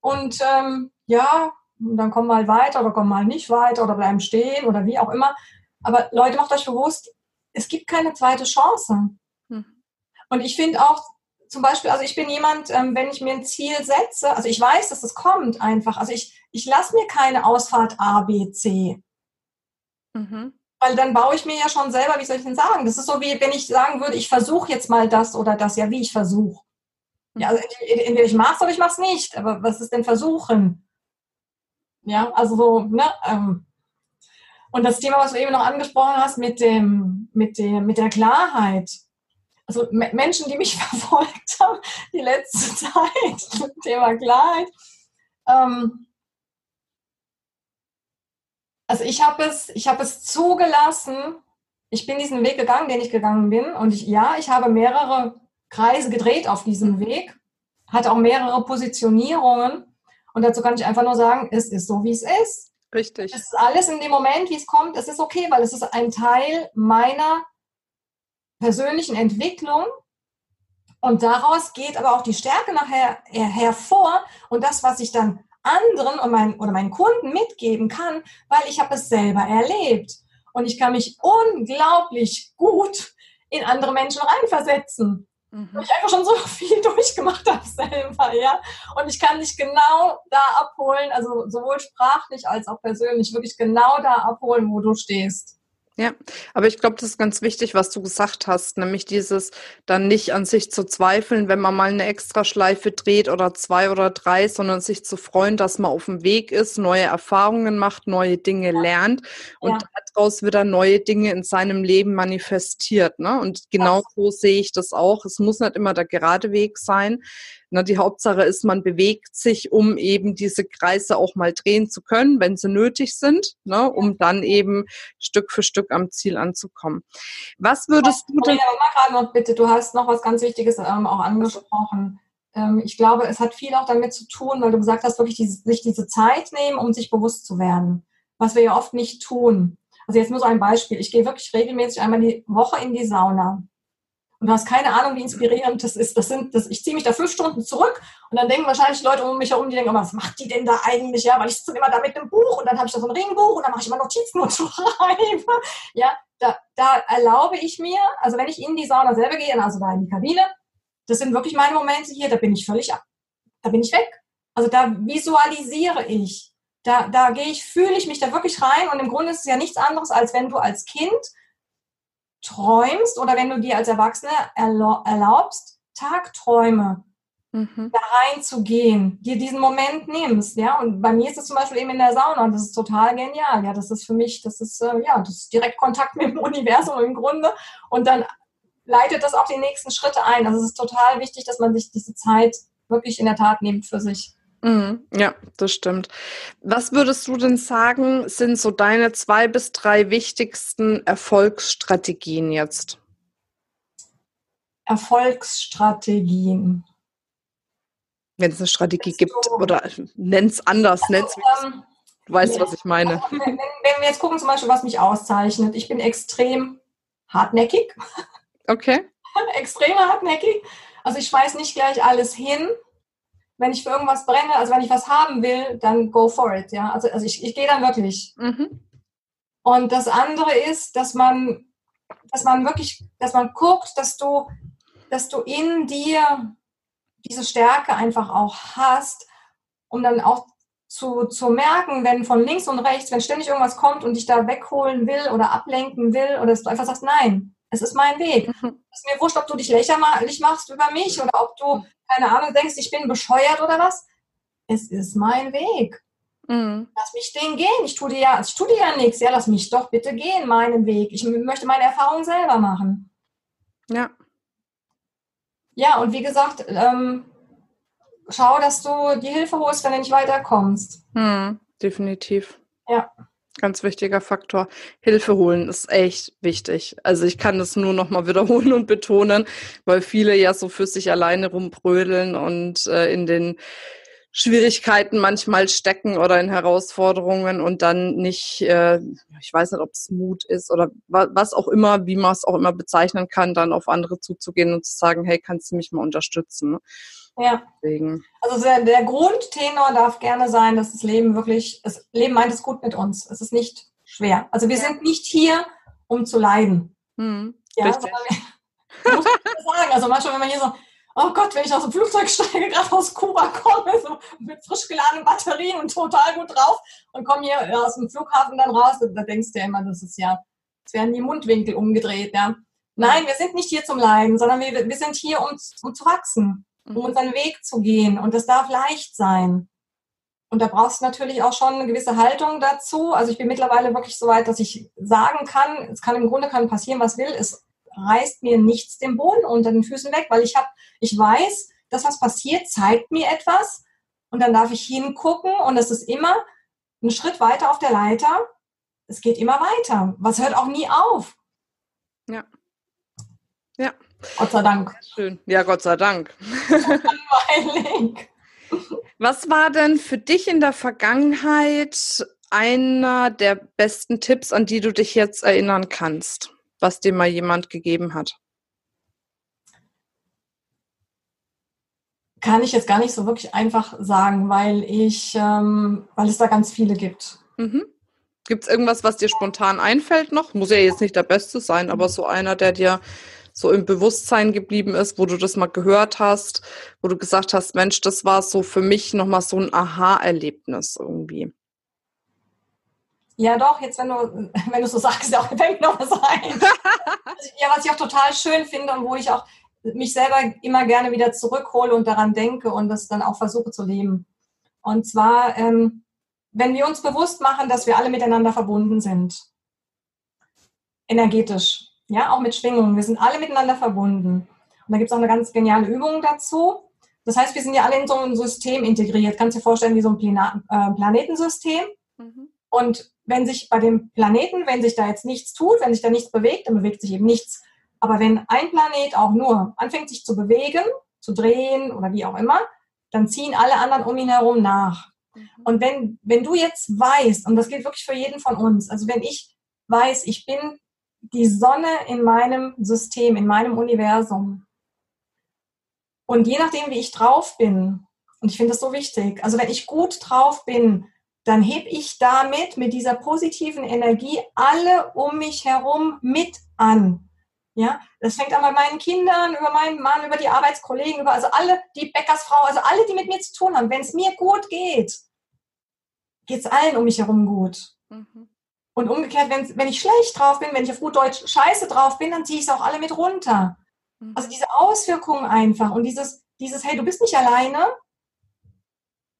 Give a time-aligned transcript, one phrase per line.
[0.00, 4.20] und ähm, ja, dann kommen wir halt weiter oder kommen mal nicht weiter oder bleiben
[4.20, 5.34] stehen oder wie auch immer.
[5.86, 7.14] Aber Leute, macht euch bewusst,
[7.52, 9.10] es gibt keine zweite Chance.
[9.48, 9.64] Hm.
[10.28, 11.02] Und ich finde auch,
[11.48, 14.60] zum Beispiel, also ich bin jemand, ähm, wenn ich mir ein Ziel setze, also ich
[14.60, 15.96] weiß, dass es kommt einfach.
[15.96, 19.00] Also ich, ich lasse mir keine Ausfahrt A, B, C.
[20.12, 20.58] Mhm.
[20.80, 22.84] Weil dann baue ich mir ja schon selber, wie soll ich denn sagen?
[22.84, 25.76] Das ist so wie, wenn ich sagen würde, ich versuche jetzt mal das oder das,
[25.76, 26.60] ja, wie ich versuche.
[27.38, 29.36] Ja, also entweder ich mache es oder ich mache es nicht.
[29.36, 30.88] Aber was ist denn versuchen?
[32.02, 33.04] Ja, also so, ne?
[33.24, 33.65] Ähm,
[34.76, 38.10] und das Thema, was du eben noch angesprochen hast mit, dem, mit, dem, mit der
[38.10, 38.90] Klarheit.
[39.64, 41.80] Also Menschen, die mich verfolgt haben,
[42.12, 44.68] die letzte Zeit, Thema Klarheit.
[45.48, 46.06] Ähm,
[48.86, 51.36] also ich habe es, ich habe es zugelassen.
[51.88, 53.72] Ich bin diesen Weg gegangen, den ich gegangen bin.
[53.72, 57.34] Und ich, ja, ich habe mehrere Kreise gedreht auf diesem Weg,
[57.88, 59.86] hatte auch mehrere Positionierungen.
[60.34, 62.75] Und dazu kann ich einfach nur sagen, es ist so, wie es ist.
[62.96, 63.32] Richtig.
[63.34, 65.82] Es ist alles in dem Moment, wie es kommt, es ist okay, weil es ist
[65.82, 67.44] ein Teil meiner
[68.58, 69.84] persönlichen Entwicklung.
[71.00, 76.18] Und daraus geht aber auch die Stärke nachher hervor und das, was ich dann anderen
[76.18, 80.12] und meinen, oder meinen Kunden mitgeben kann, weil ich habe es selber erlebt.
[80.54, 83.12] Und ich kann mich unglaublich gut
[83.50, 85.28] in andere Menschen reinversetzen.
[85.56, 85.70] Mhm.
[85.72, 88.60] Weil ich einfach schon so viel durchgemacht habe selber, ja.
[89.00, 93.96] Und ich kann dich genau da abholen, also sowohl sprachlich als auch persönlich, wirklich genau
[94.02, 95.56] da abholen, wo du stehst.
[95.98, 96.12] Ja,
[96.52, 99.50] aber ich glaube, das ist ganz wichtig, was du gesagt hast, nämlich dieses
[99.86, 104.10] dann nicht an sich zu zweifeln, wenn man mal eine Extraschleife dreht oder zwei oder
[104.10, 108.36] drei, sondern sich zu freuen, dass man auf dem Weg ist, neue Erfahrungen macht, neue
[108.36, 108.80] Dinge ja.
[108.82, 109.22] lernt
[109.58, 109.88] und ja.
[110.16, 113.18] Daraus wieder neue Dinge in seinem Leben manifestiert.
[113.18, 113.38] Ne?
[113.40, 115.24] Und genau so sehe ich das auch.
[115.24, 117.22] Es muss nicht immer der gerade Weg sein.
[117.70, 122.00] Na, die Hauptsache ist, man bewegt sich, um eben diese Kreise auch mal drehen zu
[122.00, 124.86] können, wenn sie nötig sind, ne, um dann eben
[125.18, 127.02] Stück für Stück am Ziel anzukommen.
[127.58, 128.58] Was würdest du denn?
[128.94, 132.20] Aber noch bitte, du hast noch was ganz Wichtiges ähm, auch angesprochen.
[132.54, 135.36] Ähm, ich glaube, es hat viel auch damit zu tun, weil du gesagt hast, wirklich
[135.36, 138.06] diese, sich diese Zeit nehmen, um sich bewusst zu werden,
[138.38, 139.76] was wir ja oft nicht tun.
[140.06, 140.98] Also jetzt nur so ein Beispiel.
[140.98, 143.62] Ich gehe wirklich regelmäßig einmal die Woche in die Sauna
[144.38, 146.16] und du hast keine Ahnung, wie inspirierend das ist.
[146.16, 149.24] Das sind, das, ich ziehe mich da fünf Stunden zurück und dann denken wahrscheinlich Leute
[149.24, 151.24] um mich herum, die denken, oh, was macht die denn da eigentlich?
[151.24, 153.08] Ja, weil ich sitze immer da mit einem Buch und dann habe ich da so
[153.08, 155.44] ein Ringbuch und dann mache ich immer Notizen und schreibe.
[155.94, 159.80] Ja, da, da erlaube ich mir, also wenn ich in die Sauna selber gehe, also
[159.80, 160.42] da in die Kabine,
[161.06, 163.02] das sind wirklich meine Momente hier, da bin ich völlig ab.
[163.62, 164.22] Da bin ich weg.
[164.54, 166.52] Also da visualisiere ich.
[166.86, 169.44] Da, da gehe ich, fühle ich mich da wirklich rein und im Grunde ist es
[169.46, 171.10] ja nichts anderes, als wenn du als Kind
[172.42, 177.04] träumst oder wenn du dir als Erwachsene erlaubst, Tagträume
[177.50, 177.90] mhm.
[177.92, 180.78] da reinzugehen, dir diesen Moment nimmst, ja.
[180.78, 183.16] Und bei mir ist es zum Beispiel eben in der Sauna und das ist total
[183.16, 183.72] genial, ja.
[183.72, 187.02] Das ist für mich, das ist, äh, ja, das ist direkt Kontakt mit dem Universum
[187.02, 187.52] im Grunde
[187.90, 188.24] und dann
[188.84, 190.46] leitet das auch die nächsten Schritte ein.
[190.46, 192.56] Also es ist total wichtig, dass man sich diese Zeit
[192.88, 194.35] wirklich in der Tat nimmt für sich.
[194.62, 196.08] Mhm, ja, das stimmt.
[196.60, 202.98] Was würdest du denn sagen, sind so deine zwei bis drei wichtigsten Erfolgsstrategien jetzt?
[204.86, 206.84] Erfolgsstrategien.
[208.38, 209.82] Wenn es eine Strategie gibt oder
[210.14, 211.82] nenn es anders, also, nenn's, ähm,
[212.26, 213.22] du weißt, ja, was ich meine.
[213.30, 213.58] Wenn, wenn,
[214.00, 216.80] wir jetzt gucken, zum Beispiel, was mich auszeichnet, ich bin extrem
[217.28, 217.94] hartnäckig.
[218.68, 219.08] Okay.
[219.54, 220.62] extrem hartnäckig.
[221.02, 222.68] Also ich schmeiß nicht gleich alles hin,
[223.58, 226.72] wenn ich für irgendwas brenne, also wenn ich was haben will, dann go for it,
[226.72, 226.92] ja.
[226.92, 228.34] Also, also ich, ich gehe dann wirklich.
[228.36, 228.80] Mhm.
[229.62, 231.66] Und das andere ist, dass man,
[232.30, 234.48] dass man wirklich, dass man guckt, dass du,
[235.10, 236.54] dass du in dir
[237.24, 239.26] diese Stärke einfach auch hast,
[239.88, 240.46] um dann auch
[240.86, 244.46] zu, zu merken, wenn von links und rechts, wenn ständig irgendwas kommt und dich da
[244.46, 248.50] wegholen will oder ablenken will, oder dass du einfach sagst, nein, es ist mein Weg.
[248.62, 248.82] Mhm.
[248.90, 252.30] Es ist mir wurscht, ob du dich lächerlich machst über mich oder ob du, keine
[252.34, 254.06] Ahnung, denkst, ich bin bescheuert oder was.
[254.66, 256.02] Es ist mein Weg.
[256.48, 256.88] Mhm.
[256.96, 257.84] Lass mich den gehen.
[257.84, 259.20] Ich tue dir ja, ich tue dir ja nichts.
[259.20, 261.12] Ja, lass mich doch bitte gehen, meinen Weg.
[261.12, 263.10] Ich möchte meine Erfahrung selber machen.
[263.88, 264.10] Ja.
[265.74, 267.30] Ja, und wie gesagt, ähm,
[268.28, 271.04] schau, dass du die Hilfe holst, wenn du nicht weiterkommst.
[271.12, 272.58] Mhm, definitiv.
[272.88, 273.10] Ja.
[273.58, 274.68] Ganz wichtiger Faktor.
[275.00, 276.96] Hilfe holen ist echt wichtig.
[277.04, 279.46] Also ich kann das nur noch mal wiederholen und betonen,
[279.86, 283.56] weil viele ja so für sich alleine rumbrödeln und äh, in den
[284.38, 289.00] Schwierigkeiten manchmal stecken oder in Herausforderungen und dann nicht, äh,
[289.40, 292.54] ich weiß nicht, ob es Mut ist oder was auch immer, wie man es auch
[292.54, 296.02] immer bezeichnen kann, dann auf andere zuzugehen und zu sagen, hey, kannst du mich mal
[296.02, 296.76] unterstützen?
[297.38, 297.62] Ja.
[297.82, 298.26] Deswegen.
[298.42, 302.62] Also der, der, Grundtenor darf gerne sein, dass das Leben wirklich, das Leben meint es
[302.62, 303.30] gut mit uns.
[303.30, 304.48] Es ist nicht schwer.
[304.50, 305.64] Also wir sind nicht hier,
[306.08, 306.94] um zu leiden.
[307.16, 308.12] Hm, ja, sondern,
[309.16, 309.92] muss man sagen.
[309.92, 310.72] Also manchmal, wenn man hier so,
[311.16, 314.86] oh Gott, wenn ich aus dem Flugzeug steige, gerade aus Kuba komme, so mit frisch
[314.86, 316.80] geladenen Batterien und total gut drauf
[317.12, 320.18] und komme hier aus dem Flughafen dann raus, da denkst du ja immer, das ist
[320.18, 320.38] ja,
[320.84, 322.54] es werden die Mundwinkel umgedreht, ja.
[322.98, 326.04] Nein, wir sind nicht hier zum Leiden, sondern wir, wir sind hier, um, um zu
[326.06, 327.00] wachsen um mhm.
[327.00, 328.18] unseren Weg zu gehen.
[328.18, 329.68] Und das darf leicht sein.
[330.48, 333.12] Und da brauchst du natürlich auch schon eine gewisse Haltung dazu.
[333.12, 336.48] Also ich bin mittlerweile wirklich so weit, dass ich sagen kann, es kann im Grunde
[336.48, 337.32] kann passieren, was will.
[337.36, 337.65] Es
[337.96, 340.68] reißt mir nichts den Boden unter den Füßen weg, weil ich habe,
[341.00, 343.84] ich weiß, dass was passiert, zeigt mir etwas
[344.30, 346.36] und dann darf ich hingucken und es ist immer
[347.02, 348.48] ein Schritt weiter auf der Leiter.
[349.06, 350.14] Es geht immer weiter.
[350.18, 351.36] Was hört auch nie auf.
[352.28, 352.44] Ja.
[353.78, 353.92] Ja.
[354.36, 354.94] Gott sei Dank.
[355.14, 355.38] Schön.
[355.46, 356.34] Ja, Gott sei Dank.
[359.18, 364.92] Was war denn für dich in der Vergangenheit einer der besten Tipps, an die du
[364.92, 368.38] dich jetzt erinnern kannst, was dir mal jemand gegeben hat?
[372.40, 376.46] Kann ich jetzt gar nicht so wirklich einfach sagen, weil ich, ähm, weil es da
[376.46, 377.38] ganz viele gibt.
[377.56, 377.86] Mhm.
[378.46, 380.54] Gibt es irgendwas, was dir spontan einfällt noch?
[380.54, 383.00] Muss ja jetzt nicht der Beste sein, aber so einer, der dir
[383.52, 386.62] so im Bewusstsein geblieben ist, wo du das mal gehört hast,
[387.00, 391.54] wo du gesagt hast, Mensch, das war so für mich nochmal so ein Aha-Erlebnis irgendwie?
[393.36, 396.60] Ja, doch, jetzt wenn du, wenn du so sagst, ja, fällt mir noch was ein.
[397.60, 399.44] ja, was ich auch total schön finde und wo ich auch
[399.82, 403.84] mich selber immer gerne wieder zurückhole und daran denke und das dann auch versuche zu
[403.84, 404.26] leben.
[404.82, 406.02] Und zwar, ähm,
[406.52, 409.34] wenn wir uns bewusst machen, dass wir alle miteinander verbunden sind
[411.08, 412.96] energetisch, ja, auch mit Schwingungen.
[412.96, 414.48] Wir sind alle miteinander verbunden.
[414.86, 416.82] Und da gibt es auch eine ganz geniale Übung dazu.
[417.24, 419.36] Das heißt, wir sind ja alle in so ein System integriert.
[419.36, 421.84] Kannst du dir vorstellen, wie so ein Plana äh, Planetensystem.
[422.18, 422.48] Mhm.
[422.70, 426.10] Und wenn sich bei dem Planeten, wenn sich da jetzt nichts tut, wenn sich da
[426.10, 427.62] nichts bewegt, dann bewegt sich eben nichts.
[428.00, 430.84] Aber wenn ein Planet auch nur anfängt, sich zu bewegen,
[431.20, 432.60] zu drehen oder wie auch immer,
[433.10, 435.10] dann ziehen alle anderen um ihn herum nach.
[435.34, 435.48] Mhm.
[435.64, 439.08] Und wenn, wenn du jetzt weißt, und das gilt wirklich für jeden von uns, also
[439.08, 439.54] wenn ich
[439.88, 440.78] weiß, ich bin
[441.20, 444.66] die Sonne in meinem System, in meinem Universum,
[446.28, 448.04] und je nachdem, wie ich drauf bin,
[448.40, 451.06] und ich finde das so wichtig, also wenn ich gut drauf bin,
[451.46, 457.30] dann heb ich damit, mit dieser positiven Energie, alle um mich herum mit an.
[457.74, 461.46] Ja, das fängt an bei meinen Kindern, über meinen Mann, über die Arbeitskollegen, über also
[461.52, 463.90] alle, die Bäckersfrau, also alle, die mit mir zu tun haben.
[463.90, 465.16] Wenn es mir gut geht,
[466.46, 467.92] geht es allen um mich herum gut.
[468.08, 468.48] Mhm.
[468.94, 472.18] Und umgekehrt, wenn, wenn ich schlecht drauf bin, wenn ich auf gut Deutsch scheiße drauf
[472.18, 473.76] bin, dann ziehe ich es auch alle mit runter.
[474.18, 474.32] Mhm.
[474.34, 477.86] Also diese Auswirkungen einfach und dieses, dieses, hey, du bist nicht alleine,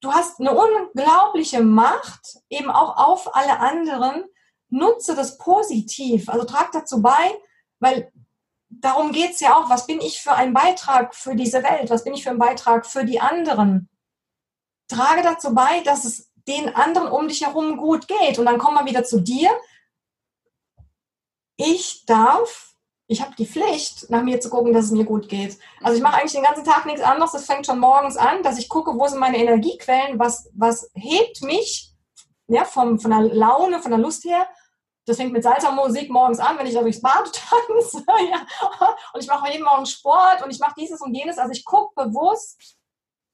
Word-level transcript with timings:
du 0.00 0.12
hast 0.12 0.40
eine 0.40 0.54
unglaubliche 0.54 1.62
Macht, 1.62 2.38
eben 2.48 2.70
auch 2.70 2.96
auf 2.96 3.35
alle 3.35 3.59
anderen. 3.59 4.24
Nutze 4.68 5.14
das 5.14 5.38
positiv, 5.38 6.28
also 6.28 6.44
trag 6.44 6.72
dazu 6.72 7.00
bei, 7.00 7.38
weil 7.78 8.12
darum 8.68 9.12
geht 9.12 9.32
es 9.32 9.40
ja 9.40 9.56
auch, 9.56 9.70
was 9.70 9.87
bin 9.87 10.00
ich 10.00 10.20
für 10.20 10.32
ein 10.32 10.52
Beitrag 10.52 11.14
für 11.14 11.37
diese 11.37 11.62
Welt, 11.62 11.88
was 11.90 12.04
bin 12.04 12.14
ich 12.14 12.24
für 12.24 12.30
ein 12.30 12.38
Beitrag 12.38 12.87
für 12.87 13.04
die 13.04 13.20
anderen. 13.20 13.88
Trage 14.88 15.22
dazu 15.22 15.54
bei, 15.54 15.80
dass 15.80 16.04
es 16.04 16.32
den 16.46 16.74
anderen 16.74 17.09
um 17.09 17.28
dich 17.28 17.44
herum 17.44 17.76
gut 17.76 18.06
geht. 18.09 18.38
Und 18.38 18.46
dann 18.46 18.59
kommen 18.59 18.78
wir 18.78 18.90
wieder 18.90 19.04
zu 19.04 19.20
dir. 19.20 19.50
Ich 21.56 22.04
darf 22.06 22.75
ich 23.08 23.20
habe 23.20 23.34
die 23.36 23.46
Pflicht, 23.46 24.10
nach 24.10 24.22
mir 24.22 24.40
zu 24.40 24.50
gucken, 24.50 24.72
dass 24.72 24.86
es 24.86 24.90
mir 24.90 25.04
gut 25.04 25.28
geht. 25.28 25.58
Also 25.80 25.96
ich 25.96 26.02
mache 26.02 26.16
eigentlich 26.16 26.32
den 26.32 26.42
ganzen 26.42 26.64
Tag 26.64 26.86
nichts 26.86 27.02
anderes. 27.02 27.32
Das 27.32 27.46
fängt 27.46 27.66
schon 27.66 27.78
morgens 27.78 28.16
an, 28.16 28.42
dass 28.42 28.58
ich 28.58 28.68
gucke, 28.68 28.98
wo 28.98 29.06
sind 29.06 29.20
meine 29.20 29.38
Energiequellen, 29.38 30.18
was, 30.18 30.50
was 30.54 30.90
hebt 30.94 31.42
mich 31.42 31.92
ja, 32.48 32.64
vom, 32.64 32.98
von 32.98 33.10
der 33.10 33.20
Laune, 33.20 33.80
von 33.80 33.92
der 33.92 34.00
Lust 34.00 34.24
her. 34.24 34.48
Das 35.04 35.18
fängt 35.18 35.32
mit 35.32 35.44
Salsa-Musik 35.44 36.10
morgens 36.10 36.40
an, 36.40 36.58
wenn 36.58 36.66
ich 36.66 36.74
da 36.74 36.80
durchs 36.80 37.00
Bad 37.00 37.30
tanze. 37.68 38.04
ja. 38.30 38.44
Und 39.12 39.22
ich 39.22 39.28
mache 39.28 39.52
jeden 39.52 39.64
Morgen 39.64 39.86
Sport 39.86 40.42
und 40.42 40.50
ich 40.50 40.58
mache 40.58 40.74
dieses 40.76 41.00
und 41.00 41.14
jenes. 41.14 41.38
Also 41.38 41.52
ich 41.52 41.64
gucke 41.64 41.94
bewusst 41.94 42.76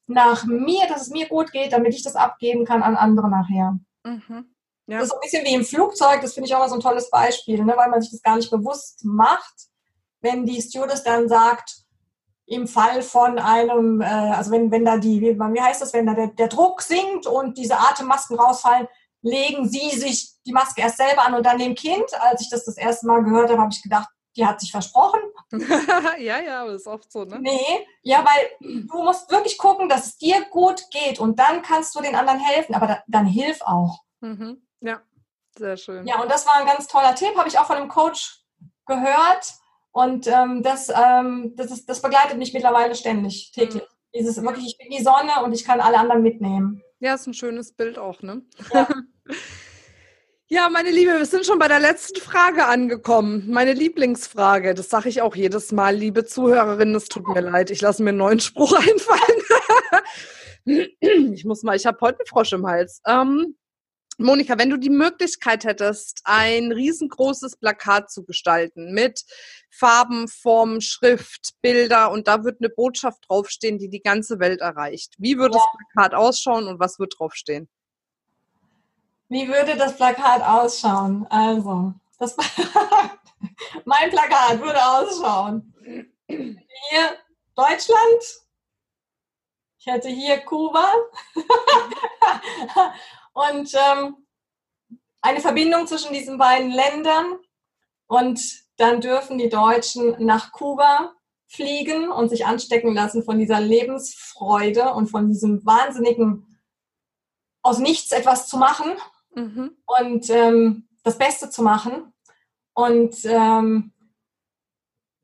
nach 0.06 0.44
mir, 0.44 0.86
dass 0.88 1.02
es 1.02 1.10
mir 1.10 1.28
gut 1.28 1.50
geht, 1.50 1.72
damit 1.72 1.94
ich 1.94 2.02
das 2.02 2.16
abgeben 2.16 2.66
kann 2.66 2.82
an 2.82 2.96
andere 2.96 3.30
nachher. 3.30 3.78
Mhm. 4.04 4.51
Ja. 4.86 4.98
Das 4.98 5.08
ist 5.08 5.14
ein 5.14 5.20
bisschen 5.20 5.44
wie 5.44 5.54
im 5.54 5.64
Flugzeug, 5.64 6.20
das 6.20 6.34
finde 6.34 6.48
ich 6.48 6.54
auch 6.54 6.60
mal 6.60 6.68
so 6.68 6.74
ein 6.74 6.80
tolles 6.80 7.08
Beispiel, 7.10 7.64
ne, 7.64 7.74
weil 7.76 7.88
man 7.88 8.02
sich 8.02 8.10
das 8.10 8.22
gar 8.22 8.36
nicht 8.36 8.50
bewusst 8.50 9.04
macht, 9.04 9.54
wenn 10.20 10.44
die 10.44 10.60
Stewardess 10.60 11.02
dann 11.02 11.28
sagt, 11.28 11.82
im 12.46 12.66
Fall 12.66 13.02
von 13.02 13.38
einem, 13.38 14.00
äh, 14.00 14.04
also 14.04 14.50
wenn, 14.50 14.70
wenn 14.70 14.84
da 14.84 14.98
die, 14.98 15.20
wie, 15.20 15.38
wie 15.38 15.60
heißt 15.60 15.80
das, 15.80 15.92
wenn 15.92 16.06
da 16.06 16.14
der, 16.14 16.28
der 16.28 16.48
Druck 16.48 16.82
sinkt 16.82 17.26
und 17.26 17.56
diese 17.56 17.78
Atemmasken 17.78 18.38
rausfallen, 18.38 18.88
legen 19.22 19.68
sie 19.68 19.90
sich 19.90 20.32
die 20.44 20.52
Maske 20.52 20.82
erst 20.82 20.96
selber 20.96 21.24
an 21.24 21.34
und 21.34 21.46
dann 21.46 21.58
dem 21.58 21.74
Kind. 21.74 22.04
Als 22.20 22.42
ich 22.42 22.50
das 22.50 22.64
das 22.64 22.76
erste 22.76 23.06
Mal 23.06 23.22
gehört 23.22 23.50
habe, 23.50 23.60
habe 23.60 23.72
ich 23.72 23.82
gedacht, 23.82 24.08
die 24.36 24.44
hat 24.44 24.60
sich 24.60 24.70
versprochen. 24.70 25.20
ja, 26.18 26.40
ja, 26.40 26.62
aber 26.62 26.72
das 26.72 26.82
ist 26.82 26.86
oft 26.86 27.12
so, 27.12 27.24
ne? 27.24 27.38
Nee, 27.40 27.86
ja, 28.02 28.24
weil 28.24 28.80
du 28.88 29.02
musst 29.02 29.30
wirklich 29.30 29.58
gucken, 29.58 29.88
dass 29.88 30.06
es 30.06 30.16
dir 30.16 30.44
gut 30.50 30.82
geht 30.90 31.20
und 31.20 31.38
dann 31.38 31.62
kannst 31.62 31.94
du 31.94 32.00
den 32.00 32.14
anderen 32.14 32.40
helfen, 32.40 32.74
aber 32.74 32.86
da, 32.86 33.02
dann 33.06 33.26
hilf 33.26 33.60
auch. 33.62 34.00
Mhm. 34.20 34.62
Ja, 34.82 35.00
sehr 35.56 35.76
schön. 35.76 36.06
Ja, 36.06 36.20
und 36.20 36.30
das 36.30 36.46
war 36.46 36.56
ein 36.56 36.66
ganz 36.66 36.86
toller 36.86 37.14
Tipp, 37.14 37.36
habe 37.36 37.48
ich 37.48 37.58
auch 37.58 37.66
von 37.66 37.76
einem 37.76 37.88
Coach 37.88 38.42
gehört. 38.86 39.54
Und 39.92 40.26
ähm, 40.26 40.62
das, 40.62 40.88
ähm, 40.88 41.54
das, 41.56 41.70
ist, 41.70 41.88
das 41.88 42.00
begleitet 42.00 42.38
mich 42.38 42.54
mittlerweile 42.54 42.94
ständig, 42.94 43.52
täglich. 43.52 43.82
Mhm. 43.82 43.86
Dieses 44.14 44.42
wirklich, 44.42 44.66
ich 44.66 44.78
bin 44.78 44.90
die 44.90 45.02
Sonne 45.02 45.42
und 45.44 45.52
ich 45.52 45.64
kann 45.64 45.80
alle 45.80 45.98
anderen 45.98 46.22
mitnehmen. 46.22 46.82
Ja, 47.00 47.14
ist 47.14 47.26
ein 47.26 47.34
schönes 47.34 47.72
Bild 47.72 47.98
auch, 47.98 48.22
ne? 48.22 48.42
Ja. 48.72 48.88
Ja, 50.48 50.68
meine 50.68 50.90
Liebe, 50.90 51.16
wir 51.16 51.24
sind 51.24 51.46
schon 51.46 51.58
bei 51.58 51.66
der 51.66 51.80
letzten 51.80 52.20
Frage 52.20 52.66
angekommen. 52.66 53.44
Meine 53.48 53.72
Lieblingsfrage. 53.72 54.74
Das 54.74 54.90
sage 54.90 55.08
ich 55.08 55.22
auch 55.22 55.34
jedes 55.34 55.72
Mal, 55.72 55.96
liebe 55.96 56.26
Zuhörerinnen. 56.26 56.94
Es 56.94 57.06
tut 57.06 57.26
mir 57.26 57.40
leid, 57.40 57.70
ich 57.70 57.80
lasse 57.80 58.02
mir 58.02 58.10
einen 58.10 58.18
neuen 58.18 58.38
Spruch 58.38 58.74
einfallen. 60.66 60.92
ich 61.32 61.46
muss 61.46 61.62
mal, 61.62 61.74
ich 61.74 61.86
habe 61.86 61.96
heute 62.02 62.18
einen 62.18 62.26
Frosch 62.26 62.52
im 62.52 62.66
Hals. 62.66 63.00
Ähm, 63.06 63.56
Monika, 64.22 64.58
wenn 64.58 64.70
du 64.70 64.76
die 64.76 64.90
Möglichkeit 64.90 65.64
hättest, 65.64 66.22
ein 66.24 66.72
riesengroßes 66.72 67.56
Plakat 67.56 68.10
zu 68.10 68.24
gestalten 68.24 68.92
mit 68.92 69.24
Farben, 69.70 70.28
Formen, 70.28 70.80
Schrift, 70.80 71.54
Bilder 71.60 72.10
und 72.10 72.28
da 72.28 72.44
wird 72.44 72.60
eine 72.60 72.68
Botschaft 72.68 73.28
draufstehen, 73.28 73.78
die 73.78 73.88
die 73.88 74.02
ganze 74.02 74.38
Welt 74.38 74.60
erreicht. 74.60 75.14
Wie 75.18 75.38
würde 75.38 75.56
ja. 75.56 75.60
das 75.60 75.86
Plakat 75.92 76.14
ausschauen 76.14 76.66
und 76.68 76.78
was 76.78 76.98
wird 76.98 77.14
draufstehen? 77.18 77.68
Wie 79.28 79.48
würde 79.48 79.76
das 79.76 79.96
Plakat 79.96 80.42
ausschauen? 80.42 81.26
Also, 81.30 81.94
das 82.18 82.36
mein 83.84 84.10
Plakat 84.10 84.60
würde 84.60 84.84
ausschauen. 84.84 85.74
Hier 86.26 87.16
Deutschland. 87.54 88.22
Ich 89.78 89.86
hätte 89.86 90.08
hier 90.08 90.38
Kuba. 90.40 90.92
und 93.32 93.74
ähm, 93.74 94.16
eine 95.20 95.40
Verbindung 95.40 95.86
zwischen 95.86 96.12
diesen 96.12 96.38
beiden 96.38 96.70
Ländern. 96.70 97.38
Und 98.06 98.40
dann 98.76 99.00
dürfen 99.00 99.38
die 99.38 99.48
Deutschen 99.48 100.16
nach 100.18 100.52
Kuba 100.52 101.14
fliegen 101.46 102.10
und 102.10 102.28
sich 102.28 102.46
anstecken 102.46 102.94
lassen 102.94 103.24
von 103.24 103.38
dieser 103.38 103.60
Lebensfreude 103.60 104.92
und 104.94 105.08
von 105.08 105.28
diesem 105.28 105.64
wahnsinnigen, 105.64 106.60
aus 107.62 107.78
nichts 107.78 108.10
etwas 108.12 108.48
zu 108.48 108.56
machen 108.56 108.92
mhm. 109.34 109.76
und 109.86 110.30
ähm, 110.30 110.88
das 111.04 111.18
Beste 111.18 111.50
zu 111.50 111.62
machen 111.62 112.12
und 112.74 113.16
ähm, 113.24 113.92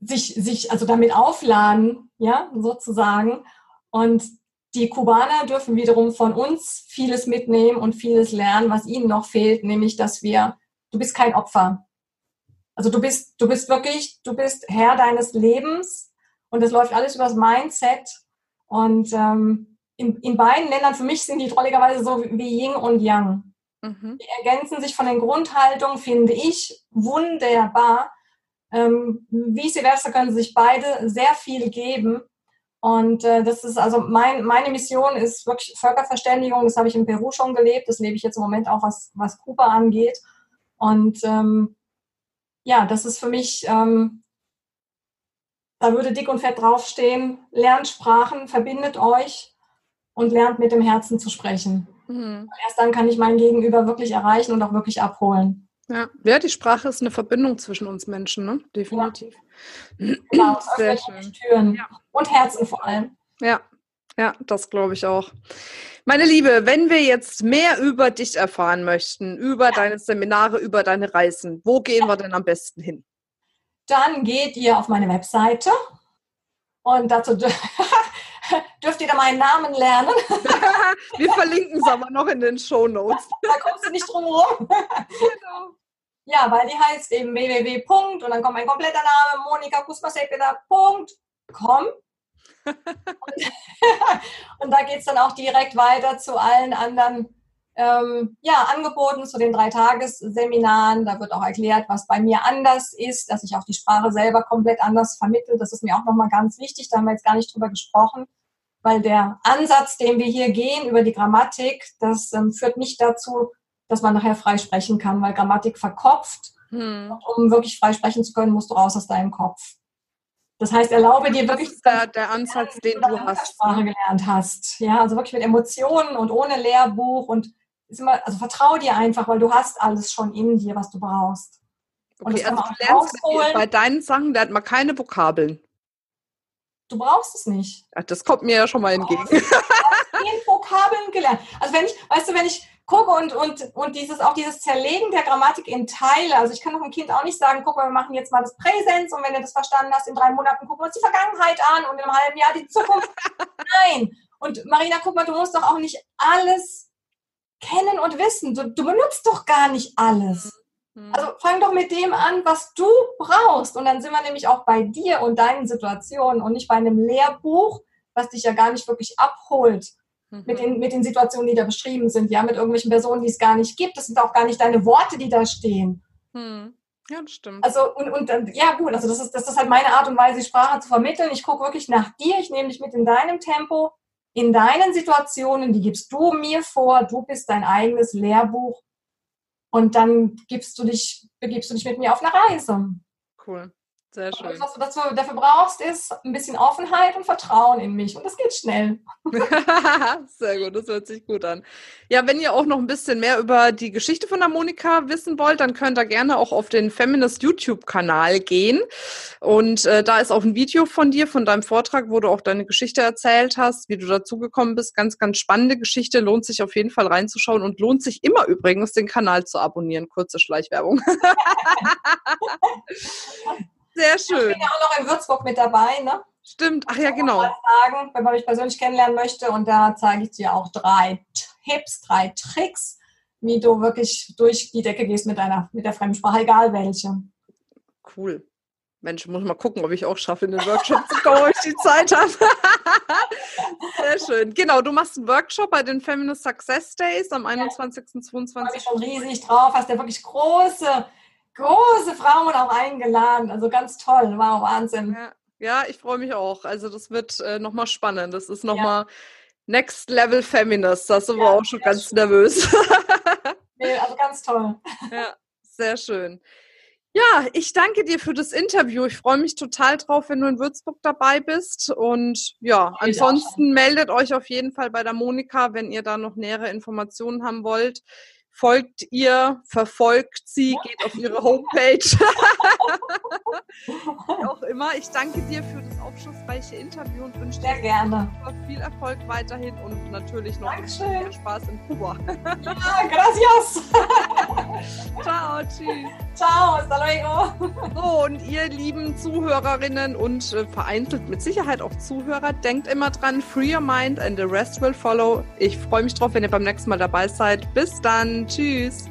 sich, 0.01 0.35
sich 0.35 0.71
also 0.71 0.87
damit 0.87 1.15
aufladen, 1.15 2.11
ja, 2.19 2.51
sozusagen. 2.55 3.45
Und 3.91 4.23
die 4.75 4.89
Kubaner 4.89 5.47
dürfen 5.47 5.77
wiederum 5.77 6.13
von 6.13 6.33
uns 6.35 6.85
vieles 6.89 7.27
mitnehmen 7.27 7.79
und 7.79 7.95
vieles 7.95 8.33
lernen, 8.33 8.71
was 8.71 8.87
ihnen 8.87 9.09
noch 9.09 9.27
fehlt, 9.27 9.65
nämlich, 9.65 9.97
dass 9.97 10.23
wir, 10.23 10.59
du 10.91 10.99
bist 10.99 11.15
kein 11.15 11.35
Opfer. 11.35 11.87
Also 12.75 12.91
du 12.91 13.01
bist, 13.01 13.35
du 13.41 13.49
bist 13.49 13.69
wirklich, 13.69 14.21
du 14.23 14.35
bist 14.35 14.65
Herr 14.69 14.97
deines 14.97 15.33
Lebens 15.33 16.13
und 16.51 16.63
das 16.63 16.71
läuft 16.71 16.93
alles 16.93 17.15
übers 17.17 17.35
Mindset. 17.35 18.09
Und 18.67 19.13
ähm, 19.13 19.79
in, 19.97 20.17
in 20.19 20.37
beiden 20.37 20.69
Ländern, 20.69 20.95
für 20.95 21.03
mich 21.03 21.23
sind 21.23 21.41
die 21.41 21.49
drolligerweise 21.49 22.05
so 22.05 22.23
wie 22.23 22.61
Yin 22.61 22.75
und 22.77 23.01
Yang. 23.01 23.43
Mhm. 23.83 24.19
Die 24.21 24.45
ergänzen 24.45 24.81
sich 24.81 24.95
von 24.95 25.07
den 25.07 25.19
Grundhaltungen, 25.19 25.99
finde 25.99 26.33
ich, 26.33 26.85
wunderbar. 26.91 28.13
Ähm, 28.71 29.27
vice 29.31 29.81
versa 29.81 30.11
können 30.11 30.33
sich 30.33 30.53
beide 30.55 31.09
sehr 31.09 31.35
viel 31.35 31.71
geben. 31.71 32.23
Und 32.81 33.25
äh, 33.25 33.43
das 33.43 33.65
ist 33.65 33.77
also 33.77 34.01
mein, 34.01 34.45
meine 34.45 34.71
Mission 34.71 35.17
ist 35.17 35.47
wirklich 35.47 35.75
Völkerverständigung. 35.79 36.65
Das 36.65 36.77
habe 36.77 36.89
ich 36.89 36.95
in 36.95 37.07
Peru 37.07 37.33
schon 37.33 37.55
gelebt. 37.55 37.89
Das 37.89 37.99
lebe 37.99 38.15
ich 38.15 38.23
jetzt 38.23 38.37
im 38.37 38.43
Moment 38.43 38.69
auch, 38.69 38.83
was, 38.83 39.11
was 39.15 39.39
Kuba 39.39 39.67
angeht. 39.67 40.19
Und 40.77 41.21
ähm, 41.25 41.77
ja, 42.63 42.87
das 42.87 43.05
ist 43.05 43.19
für 43.19 43.29
mich, 43.29 43.65
ähm, 43.67 44.23
da 45.81 45.93
würde 45.93 46.13
dick 46.13 46.29
und 46.29 46.39
fett 46.39 46.59
draufstehen, 46.59 47.39
lernt 47.51 47.89
Sprachen, 47.89 48.47
verbindet 48.47 48.97
euch 48.97 49.57
und 50.15 50.33
lernt 50.33 50.59
mit 50.59 50.71
dem 50.71 50.83
Herzen 50.83 51.19
zu 51.19 51.31
sprechen. 51.31 51.89
Mhm. 52.07 52.49
Erst 52.65 52.79
dann 52.79 52.93
kann 52.93 53.09
ich 53.09 53.19
mein 53.19 53.39
Gegenüber 53.39 53.87
wirklich 53.87 54.13
erreichen 54.13 54.53
und 54.53 54.63
auch 54.63 54.73
wirklich 54.73 55.03
abholen. 55.03 55.69
Ja, 55.89 56.09
ja 56.25 56.39
die 56.39 56.49
Sprache 56.49 56.89
ist 56.89 57.01
eine 57.01 57.11
Verbindung 57.11 57.59
zwischen 57.59 57.87
uns 57.87 58.07
Menschen, 58.07 58.45
ne? 58.45 58.61
definitiv. 58.75 59.35
Ja. 59.35 59.41
Genau, 59.99 60.59
Sehr 60.77 60.97
schön. 60.97 61.33
Türen 61.33 61.75
ja. 61.75 61.89
und 62.13 62.31
Herzen 62.31 62.67
vor 62.67 62.85
allem. 62.85 63.17
Ja, 63.41 63.61
Ja, 64.17 64.35
das 64.41 64.69
glaube 64.71 64.95
ich 64.95 65.07
auch. 65.07 65.33
Meine 66.05 66.25
Liebe, 66.25 66.65
wenn 66.65 66.89
wir 66.89 67.03
jetzt 67.03 67.43
mehr 67.43 67.79
über 67.79 68.11
dich 68.11 68.37
erfahren 68.37 68.83
möchten, 68.83 69.37
über 69.37 69.67
ja. 69.67 69.73
deine 69.73 69.99
Seminare, 69.99 70.59
über 70.59 70.83
deine 70.83 71.13
Reisen, 71.13 71.61
wo 71.65 71.81
gehen 71.81 72.01
ja. 72.01 72.09
wir 72.09 72.17
denn 72.17 72.33
am 72.33 72.45
besten 72.45 72.81
hin? 72.81 73.05
Dann 73.87 74.25
geht 74.25 74.57
ihr 74.57 74.79
auf 74.79 74.89
meine 74.89 75.09
Webseite 75.09 75.71
und 76.83 77.09
dazu 77.09 77.37
dürft 78.83 79.01
ihr 79.01 79.07
da 79.07 79.15
meinen 79.15 79.39
Namen 79.39 79.75
lernen. 79.75 80.09
wir 81.19 81.33
verlinken 81.33 81.79
es 81.79 81.87
aber 81.87 82.11
noch 82.11 82.27
in 82.27 82.41
den 82.41 82.59
Show 82.59 82.89
Notes. 82.89 83.29
da 83.43 83.59
kommst 83.61 83.85
du 83.85 83.91
nicht 83.91 84.09
drum 84.09 84.25
herum. 84.25 84.69
genau. 84.69 85.75
Ja, 86.31 86.51
weil 86.51 86.69
die 86.69 86.79
heißt 86.79 87.11
eben 87.13 87.33
www. 87.35 87.83
und 87.89 88.21
dann 88.21 88.43
kommt 88.43 88.55
mein 88.55 88.67
kompletter 88.67 88.99
Name, 88.99 89.45
Monika 89.49 89.81
Kusmasekeda.com 89.81 90.97
und, 90.97 91.13
und 94.59 94.71
da 94.71 94.83
geht 94.83 94.99
es 94.99 95.07
dann 95.07 95.17
auch 95.17 95.33
direkt 95.33 95.75
weiter 95.75 96.19
zu 96.19 96.37
allen 96.37 96.75
anderen 96.75 97.35
ähm, 97.77 98.37
ja, 98.43 98.69
Angeboten, 98.75 99.25
zu 99.25 99.39
den 99.39 99.55
drei 99.55 99.71
Tagesseminaren. 99.71 101.07
Da 101.07 101.19
wird 101.19 101.33
auch 101.33 101.43
erklärt, 101.43 101.89
was 101.89 102.07
bei 102.07 102.21
mir 102.21 102.45
anders 102.45 102.93
ist, 102.93 103.31
dass 103.31 103.43
ich 103.43 103.57
auch 103.57 103.65
die 103.65 103.73
Sprache 103.73 104.13
selber 104.13 104.43
komplett 104.43 104.83
anders 104.83 105.17
vermittle. 105.17 105.57
Das 105.57 105.73
ist 105.73 105.83
mir 105.83 105.97
auch 105.97 106.05
nochmal 106.05 106.29
ganz 106.29 106.59
wichtig. 106.59 106.91
Da 106.91 106.99
haben 106.99 107.07
wir 107.07 107.13
jetzt 107.13 107.25
gar 107.25 107.37
nicht 107.37 107.55
drüber 107.55 107.71
gesprochen, 107.71 108.27
weil 108.83 109.01
der 109.01 109.39
Ansatz, 109.45 109.97
den 109.97 110.19
wir 110.19 110.27
hier 110.27 110.51
gehen 110.53 110.91
über 110.91 111.03
die 111.03 111.13
Grammatik, 111.13 111.87
das 112.01 112.35
ähm, 112.35 112.53
führt 112.53 112.77
nicht 112.77 113.01
dazu, 113.01 113.53
dass 113.89 114.03
man 114.03 114.15
nachher 114.15 114.37
frei 114.37 114.59
sprechen 114.59 114.99
kann, 114.99 115.21
weil 115.21 115.35
Grammatik 115.35 115.79
verkopft. 115.79 116.53
Hm. 116.71 117.19
Um 117.37 117.51
wirklich 117.51 117.79
frei 117.79 117.93
sprechen 117.93 118.23
zu 118.23 118.33
können, 118.33 118.53
musst 118.53 118.71
du 118.71 118.75
raus 118.75 118.97
aus 118.97 119.07
deinem 119.07 119.31
Kopf. 119.31 119.77
Das 120.59 120.73
heißt, 120.73 120.91
erlaube 120.93 121.31
dir 121.31 121.49
wirklich. 121.49 121.69
Das 121.69 121.77
ist 121.77 121.87
der, 121.87 122.07
der 122.09 122.31
Ansatz, 122.31 122.77
den 122.77 123.01
du 123.01 123.21
hast. 123.21 123.53
Sprache 123.53 123.85
gelernt 123.85 124.27
hast. 124.27 124.81
Ja, 124.81 125.01
also 125.01 125.17
wirklich 125.17 125.33
mit 125.33 125.43
Emotionen 125.43 126.17
und 126.17 126.31
ohne 126.31 126.61
Lehrbuch 126.61 127.29
und 127.29 127.49
ist 127.89 128.01
immer, 128.01 128.21
also 128.27 128.39
vertrau 128.39 128.77
dir 128.77 128.95
einfach, 128.97 129.27
weil 129.29 129.39
du 129.39 129.51
hast 129.53 129.81
alles 129.81 130.13
schon 130.13 130.35
in 130.35 130.59
dir, 130.59 130.75
was 130.75 130.91
du 130.91 131.01
brauchst. 131.01 131.61
Und 132.21 132.35
okay, 132.35 132.45
also 132.45 132.63
du 132.63 132.85
lernst 132.85 133.55
bei 133.55 133.67
deinen 133.67 134.03
Sachen 134.03 134.35
lernt 134.35 134.51
man 134.51 134.65
keine 134.65 134.99
Vokabeln. 134.99 135.61
Du 136.89 136.99
brauchst 136.99 137.35
es 137.35 137.47
nicht. 137.47 137.87
Ja, 137.95 138.03
das 138.03 138.25
kommt 138.25 138.43
mir 138.43 138.57
ja 138.57 138.67
schon 138.67 138.83
mal 138.83 138.93
entgegen. 138.93 139.25
Du 139.31 139.37
hast 139.37 140.47
Vokabeln 140.47 141.13
gelernt. 141.13 141.41
Also 141.61 141.73
wenn 141.75 141.85
ich, 141.85 141.95
weißt 142.09 142.29
du, 142.29 142.35
wenn 142.35 142.47
ich 142.47 142.67
gucke 142.89 143.11
und, 143.11 143.35
und, 143.35 143.71
und 143.75 143.95
dieses, 143.95 144.19
auch 144.21 144.33
dieses 144.33 144.61
Zerlegen 144.61 145.11
der 145.11 145.23
Grammatik 145.23 145.69
in 145.69 145.87
Teile. 145.87 146.37
Also 146.37 146.55
ich 146.55 146.63
kann 146.63 146.73
doch 146.73 146.81
einem 146.81 146.91
Kind 146.91 147.13
auch 147.13 147.23
nicht 147.23 147.39
sagen, 147.39 147.63
guck 147.63 147.77
mal, 147.77 147.87
wir 147.87 147.93
machen 147.93 148.15
jetzt 148.15 148.33
mal 148.33 148.41
das 148.41 148.57
Präsens 148.57 149.13
und 149.13 149.23
wenn 149.23 149.35
du 149.35 149.43
das 149.43 149.53
verstanden 149.53 149.93
hast, 149.93 150.09
in 150.09 150.15
drei 150.15 150.31
Monaten 150.31 150.67
gucken 150.67 150.81
wir 150.81 150.87
uns 150.87 150.95
die 150.95 151.01
Vergangenheit 151.01 151.61
an 151.77 151.85
und 151.85 151.99
in 151.99 152.05
einem 152.05 152.17
halben 152.17 152.39
Jahr 152.39 152.55
die 152.55 152.67
Zukunft. 152.67 153.11
Nein. 153.93 154.11
Und 154.41 154.65
Marina, 154.65 154.97
guck 155.03 155.15
mal, 155.15 155.27
du 155.27 155.33
musst 155.33 155.55
doch 155.55 155.63
auch 155.63 155.79
nicht 155.79 156.03
alles 156.17 156.91
kennen 157.61 157.99
und 157.99 158.19
wissen. 158.19 158.55
Du, 158.55 158.71
du 158.71 158.85
benutzt 158.85 159.27
doch 159.27 159.45
gar 159.45 159.69
nicht 159.69 159.93
alles. 159.97 160.59
Mhm. 160.95 161.15
Also 161.15 161.33
fang 161.41 161.61
doch 161.61 161.73
mit 161.73 161.91
dem 161.91 162.15
an, 162.15 162.43
was 162.47 162.73
du 162.73 162.89
brauchst. 163.19 163.77
Und 163.77 163.85
dann 163.85 164.01
sind 164.01 164.13
wir 164.13 164.23
nämlich 164.23 164.49
auch 164.49 164.65
bei 164.65 164.85
dir 164.85 165.21
und 165.21 165.39
deinen 165.39 165.67
Situationen 165.67 166.41
und 166.41 166.53
nicht 166.53 166.69
bei 166.69 166.77
einem 166.77 166.99
Lehrbuch, 166.99 167.83
was 168.15 168.31
dich 168.31 168.45
ja 168.45 168.53
gar 168.53 168.73
nicht 168.73 168.89
wirklich 168.89 169.19
abholt 169.19 169.98
mhm. 170.31 170.45
mit, 170.47 170.59
den, 170.59 170.79
mit 170.79 170.93
den 170.93 171.03
Situationen, 171.03 171.49
die 171.49 171.55
da 171.55 171.65
beschrieben 171.65 172.09
sind, 172.09 172.31
ja, 172.31 172.43
mit 172.43 172.57
irgendwelchen 172.57 172.91
Personen, 172.91 173.23
die 173.23 173.29
es 173.29 173.39
gar 173.39 173.57
nicht 173.57 173.77
gibt. 173.77 173.97
Das 173.97 174.07
sind 174.07 174.19
auch 174.19 174.33
gar 174.33 174.45
nicht 174.45 174.61
deine 174.61 174.85
Worte, 174.85 175.19
die 175.19 175.29
da 175.29 175.45
stehen. 175.47 176.03
Mhm. 176.33 176.75
Ja, 177.11 177.23
das 177.23 177.33
stimmt. 177.33 177.65
Also, 177.65 177.95
und, 177.95 178.11
und 178.11 178.55
ja, 178.55 178.75
gut, 178.75 178.93
also 178.95 179.09
das 179.09 179.21
ist, 179.21 179.31
das 179.31 179.49
ist 179.49 179.57
halt 179.57 179.71
meine 179.71 179.87
Art 179.87 180.09
und 180.09 180.19
Weise, 180.19 180.45
Sprache 180.45 180.81
zu 180.81 180.89
vermitteln. 180.89 181.31
Ich 181.33 181.43
gucke 181.43 181.65
wirklich 181.65 181.89
nach 181.89 182.15
dir, 182.17 182.39
ich 182.39 182.51
nehme 182.51 182.69
dich 182.69 182.81
mit 182.81 182.93
in 182.93 183.07
deinem 183.07 183.41
Tempo, 183.41 183.93
in 184.35 184.53
deinen 184.53 184.93
Situationen, 184.93 185.73
die 185.73 185.81
gibst 185.81 186.13
du 186.13 186.33
mir 186.33 186.63
vor, 186.63 187.05
du 187.05 187.23
bist 187.23 187.49
dein 187.49 187.65
eigenes 187.65 188.13
Lehrbuch 188.13 188.83
und 189.71 189.95
dann 189.95 190.37
gibst 190.49 190.79
du 190.79 190.85
dich, 190.85 191.27
begibst 191.41 191.71
du 191.71 191.75
dich 191.75 191.85
mit 191.85 191.99
mir 191.99 192.13
auf 192.13 192.23
eine 192.23 192.33
Reise. 192.33 192.91
Cool. 193.47 193.73
Sehr 194.11 194.35
schön. 194.35 194.47
Und 194.47 194.61
was 194.61 194.73
du 194.73 194.81
dazu, 194.81 195.01
dafür 195.15 195.35
brauchst, 195.35 195.83
ist 195.83 196.15
ein 196.25 196.33
bisschen 196.33 196.57
Offenheit 196.57 197.15
und 197.15 197.25
Vertrauen 197.25 197.79
in 197.79 197.93
mich. 197.93 198.17
Und 198.17 198.25
das 198.25 198.39
geht 198.39 198.55
schnell. 198.55 199.01
Sehr 200.27 200.59
gut, 200.59 200.75
das 200.75 200.87
hört 200.87 201.07
sich 201.07 201.27
gut 201.27 201.45
an. 201.45 201.63
Ja, 202.09 202.27
wenn 202.27 202.41
ihr 202.41 202.55
auch 202.55 202.65
noch 202.65 202.79
ein 202.79 202.87
bisschen 202.87 203.21
mehr 203.21 203.39
über 203.39 203.71
die 203.71 203.93
Geschichte 203.93 204.27
von 204.27 204.41
der 204.41 204.49
Monika 204.49 205.09
wissen 205.09 205.39
wollt, 205.39 205.61
dann 205.61 205.75
könnt 205.75 205.99
ihr 205.99 206.07
gerne 206.07 206.39
auch 206.39 206.53
auf 206.53 206.71
den 206.71 206.91
Feminist 206.91 207.43
YouTube-Kanal 207.43 208.41
gehen. 208.41 208.81
Und 209.41 209.85
äh, 209.85 210.03
da 210.03 210.21
ist 210.21 210.33
auch 210.33 210.43
ein 210.43 210.55
Video 210.55 210.87
von 210.87 211.11
dir, 211.11 211.27
von 211.27 211.45
deinem 211.45 211.63
Vortrag, 211.63 212.07
wo 212.09 212.19
du 212.19 212.29
auch 212.29 212.41
deine 212.41 212.65
Geschichte 212.65 213.03
erzählt 213.03 213.59
hast, 213.59 213.91
wie 213.91 213.99
du 213.99 214.07
dazugekommen 214.07 214.75
bist. 214.75 214.95
Ganz, 214.95 215.19
ganz 215.19 215.37
spannende 215.37 215.77
Geschichte. 215.77 216.21
Lohnt 216.21 216.47
sich 216.47 216.63
auf 216.63 216.75
jeden 216.77 216.91
Fall 216.91 217.09
reinzuschauen 217.09 217.61
und 217.61 217.79
lohnt 217.79 218.03
sich 218.03 218.25
immer 218.25 218.47
übrigens, 218.47 218.95
den 218.95 219.07
Kanal 219.07 219.45
zu 219.45 219.59
abonnieren. 219.59 220.09
Kurze 220.09 220.39
Schleichwerbung. 220.39 221.03
Sehr 223.99 224.17
schön. 224.17 224.51
Ich 224.51 224.55
bin 224.55 224.63
ja 224.63 224.69
auch 224.69 224.91
noch 224.91 224.99
in 225.01 225.09
Würzburg 225.09 225.43
mit 225.43 225.59
dabei, 225.59 225.99
ne? 226.05 226.23
Stimmt, 226.45 226.85
ach 226.87 226.97
ja, 226.97 227.11
genau. 227.11 227.41
Sagen, 227.41 228.11
wenn 228.15 228.23
man 228.23 228.33
mich 228.33 228.47
persönlich 228.47 228.79
kennenlernen 228.79 229.17
möchte 229.17 229.51
und 229.51 229.67
da 229.67 229.97
zeige 229.97 230.23
ich 230.23 230.31
dir 230.31 230.53
auch 230.53 230.71
drei 230.71 231.27
Tipps, 231.65 232.01
drei 232.03 232.33
Tricks, 232.41 232.99
wie 233.41 233.59
du 233.59 233.81
wirklich 233.81 234.35
durch 234.39 234.71
die 234.71 234.83
Decke 234.83 235.05
gehst 235.05 235.27
mit 235.27 235.37
deiner, 235.37 235.69
mit 235.73 235.85
der 235.85 235.93
Fremdsprache, 235.93 236.41
egal 236.41 236.73
welche. 236.73 237.17
Cool. 238.17 238.47
Mensch, 239.01 239.27
muss 239.27 239.43
mal 239.43 239.55
gucken, 239.55 239.85
ob 239.85 239.91
ich 239.91 240.05
auch 240.05 240.17
schaffe, 240.17 240.45
in 240.45 240.53
den 240.53 240.65
Workshop 240.65 241.03
zu 241.09 241.21
kommen, 241.21 241.43
ob 241.43 241.51
ich 241.51 241.61
die 241.61 241.75
Zeit 241.77 242.13
habe. 242.13 242.31
Sehr 243.97 244.19
schön. 244.19 244.55
Genau, 244.55 244.81
du 244.81 244.93
machst 244.93 245.19
einen 245.19 245.27
Workshop 245.27 245.71
bei 245.71 245.83
den 245.83 246.01
Feminist 246.01 246.45
Success 246.45 246.95
Days 246.95 247.33
am 247.33 247.47
21. 247.47 248.05
und 248.15 248.23
22. 248.23 248.55
Da 248.55 248.63
bin 248.65 248.77
ich 248.77 248.85
schon 248.85 249.25
riesig 249.27 249.47
drauf. 249.47 249.75
Hast 249.75 249.89
ja 249.89 249.97
wirklich 249.97 250.23
große 250.23 251.07
große 251.59 252.15
Frauen 252.15 252.55
auch 252.55 252.71
eingeladen. 252.71 253.51
Also 253.51 253.69
ganz 253.69 253.99
toll. 253.99 254.35
Wow, 254.37 254.63
Wahnsinn. 254.63 255.13
Ja, 255.13 255.33
ja 255.59 255.83
ich 255.89 255.99
freue 255.99 256.19
mich 256.19 256.33
auch. 256.33 256.65
Also 256.65 256.89
das 256.89 257.11
wird 257.11 257.41
äh, 257.41 257.59
nochmal 257.59 257.87
spannend. 257.87 258.33
Das 258.33 258.49
ist 258.49 258.65
nochmal 258.65 259.03
ja. 259.03 259.07
Next 259.67 260.09
Level 260.09 260.43
Feminist. 260.43 261.11
Da 261.11 261.21
sind 261.21 261.39
wir 261.39 261.51
auch 261.51 261.65
schon 261.65 261.81
ganz 261.81 262.05
schön. 262.05 262.17
nervös. 262.17 262.69
nee, 263.77 263.97
also 263.99 264.17
ganz 264.17 264.43
toll. 264.43 264.77
Ja, 265.13 265.35
sehr 265.63 265.97
schön. 265.97 266.41
Ja, 267.15 267.47
ich 267.53 267.73
danke 267.73 268.05
dir 268.05 268.21
für 268.21 268.35
das 268.35 268.53
Interview. 268.53 269.07
Ich 269.07 269.17
freue 269.17 269.39
mich 269.39 269.57
total 269.57 269.97
drauf, 269.97 270.29
wenn 270.29 270.41
du 270.41 270.47
in 270.47 270.61
Würzburg 270.61 270.99
dabei 271.03 271.41
bist. 271.41 271.91
Und 271.91 272.55
ja, 272.61 272.95
ansonsten 272.99 273.73
meldet 273.73 274.11
euch 274.11 274.35
auf 274.35 274.49
jeden 274.49 274.73
Fall 274.73 274.91
bei 274.91 275.03
der 275.03 275.15
Monika, 275.15 275.73
wenn 275.73 275.91
ihr 275.91 276.03
da 276.03 276.17
noch 276.17 276.37
nähere 276.37 276.69
Informationen 276.69 277.43
haben 277.43 277.65
wollt 277.65 278.03
folgt 278.59 279.07
ihr, 279.13 279.63
verfolgt 279.65 280.43
sie, 280.47 280.77
geht 280.83 281.05
auf 281.05 281.15
ihre 281.15 281.41
Homepage. 281.41 281.99
Wie 283.87 284.47
auch 284.47 284.63
immer. 284.63 284.97
Ich 284.97 285.09
danke 285.11 285.41
dir 285.43 285.63
für 285.63 285.81
das 285.81 285.98
aufschlussreiche 286.09 286.77
Interview 286.77 287.25
und 287.25 287.39
wünsche 287.41 287.61
dir 287.61 287.81
gerne. 287.81 288.29
viel 288.67 288.81
Erfolg 288.81 289.19
weiterhin 289.27 289.75
und 289.85 290.11
natürlich 290.11 290.59
noch 290.59 290.75
viel 290.75 291.33
Spaß 291.33 291.63
in 291.69 291.79
Kuba. 291.87 292.17
ja, 292.63 292.75
gracias. 293.11 293.83
Ciao, 295.23 295.61
tschüss. 295.63 296.11
Ciao, 296.35 296.79
hasta 296.79 296.97
luego. 296.99 297.53
So, 297.95 298.25
und 298.25 298.43
ihr 298.49 298.69
lieben 298.69 299.17
Zuhörerinnen 299.17 300.17
und 300.17 300.53
äh, 300.53 300.67
vereinzelt 300.67 301.29
mit 301.29 301.43
Sicherheit 301.43 301.83
auch 301.83 301.95
Zuhörer, 301.97 302.53
denkt 302.53 302.87
immer 302.87 303.11
dran, 303.11 303.43
free 303.43 303.75
your 303.75 303.81
mind 303.81 304.19
and 304.19 304.39
the 304.39 304.45
rest 304.45 304.81
will 304.81 304.95
follow. 304.95 305.45
Ich 305.59 305.77
freue 305.77 306.03
mich 306.03 306.15
drauf, 306.15 306.35
wenn 306.35 306.43
ihr 306.43 306.51
beim 306.51 306.65
nächsten 306.65 306.91
Mal 306.91 306.99
dabei 306.99 307.29
seid. 307.29 307.73
Bis 307.75 308.01
dann. 308.01 308.47
Tschüss. 308.47 309.09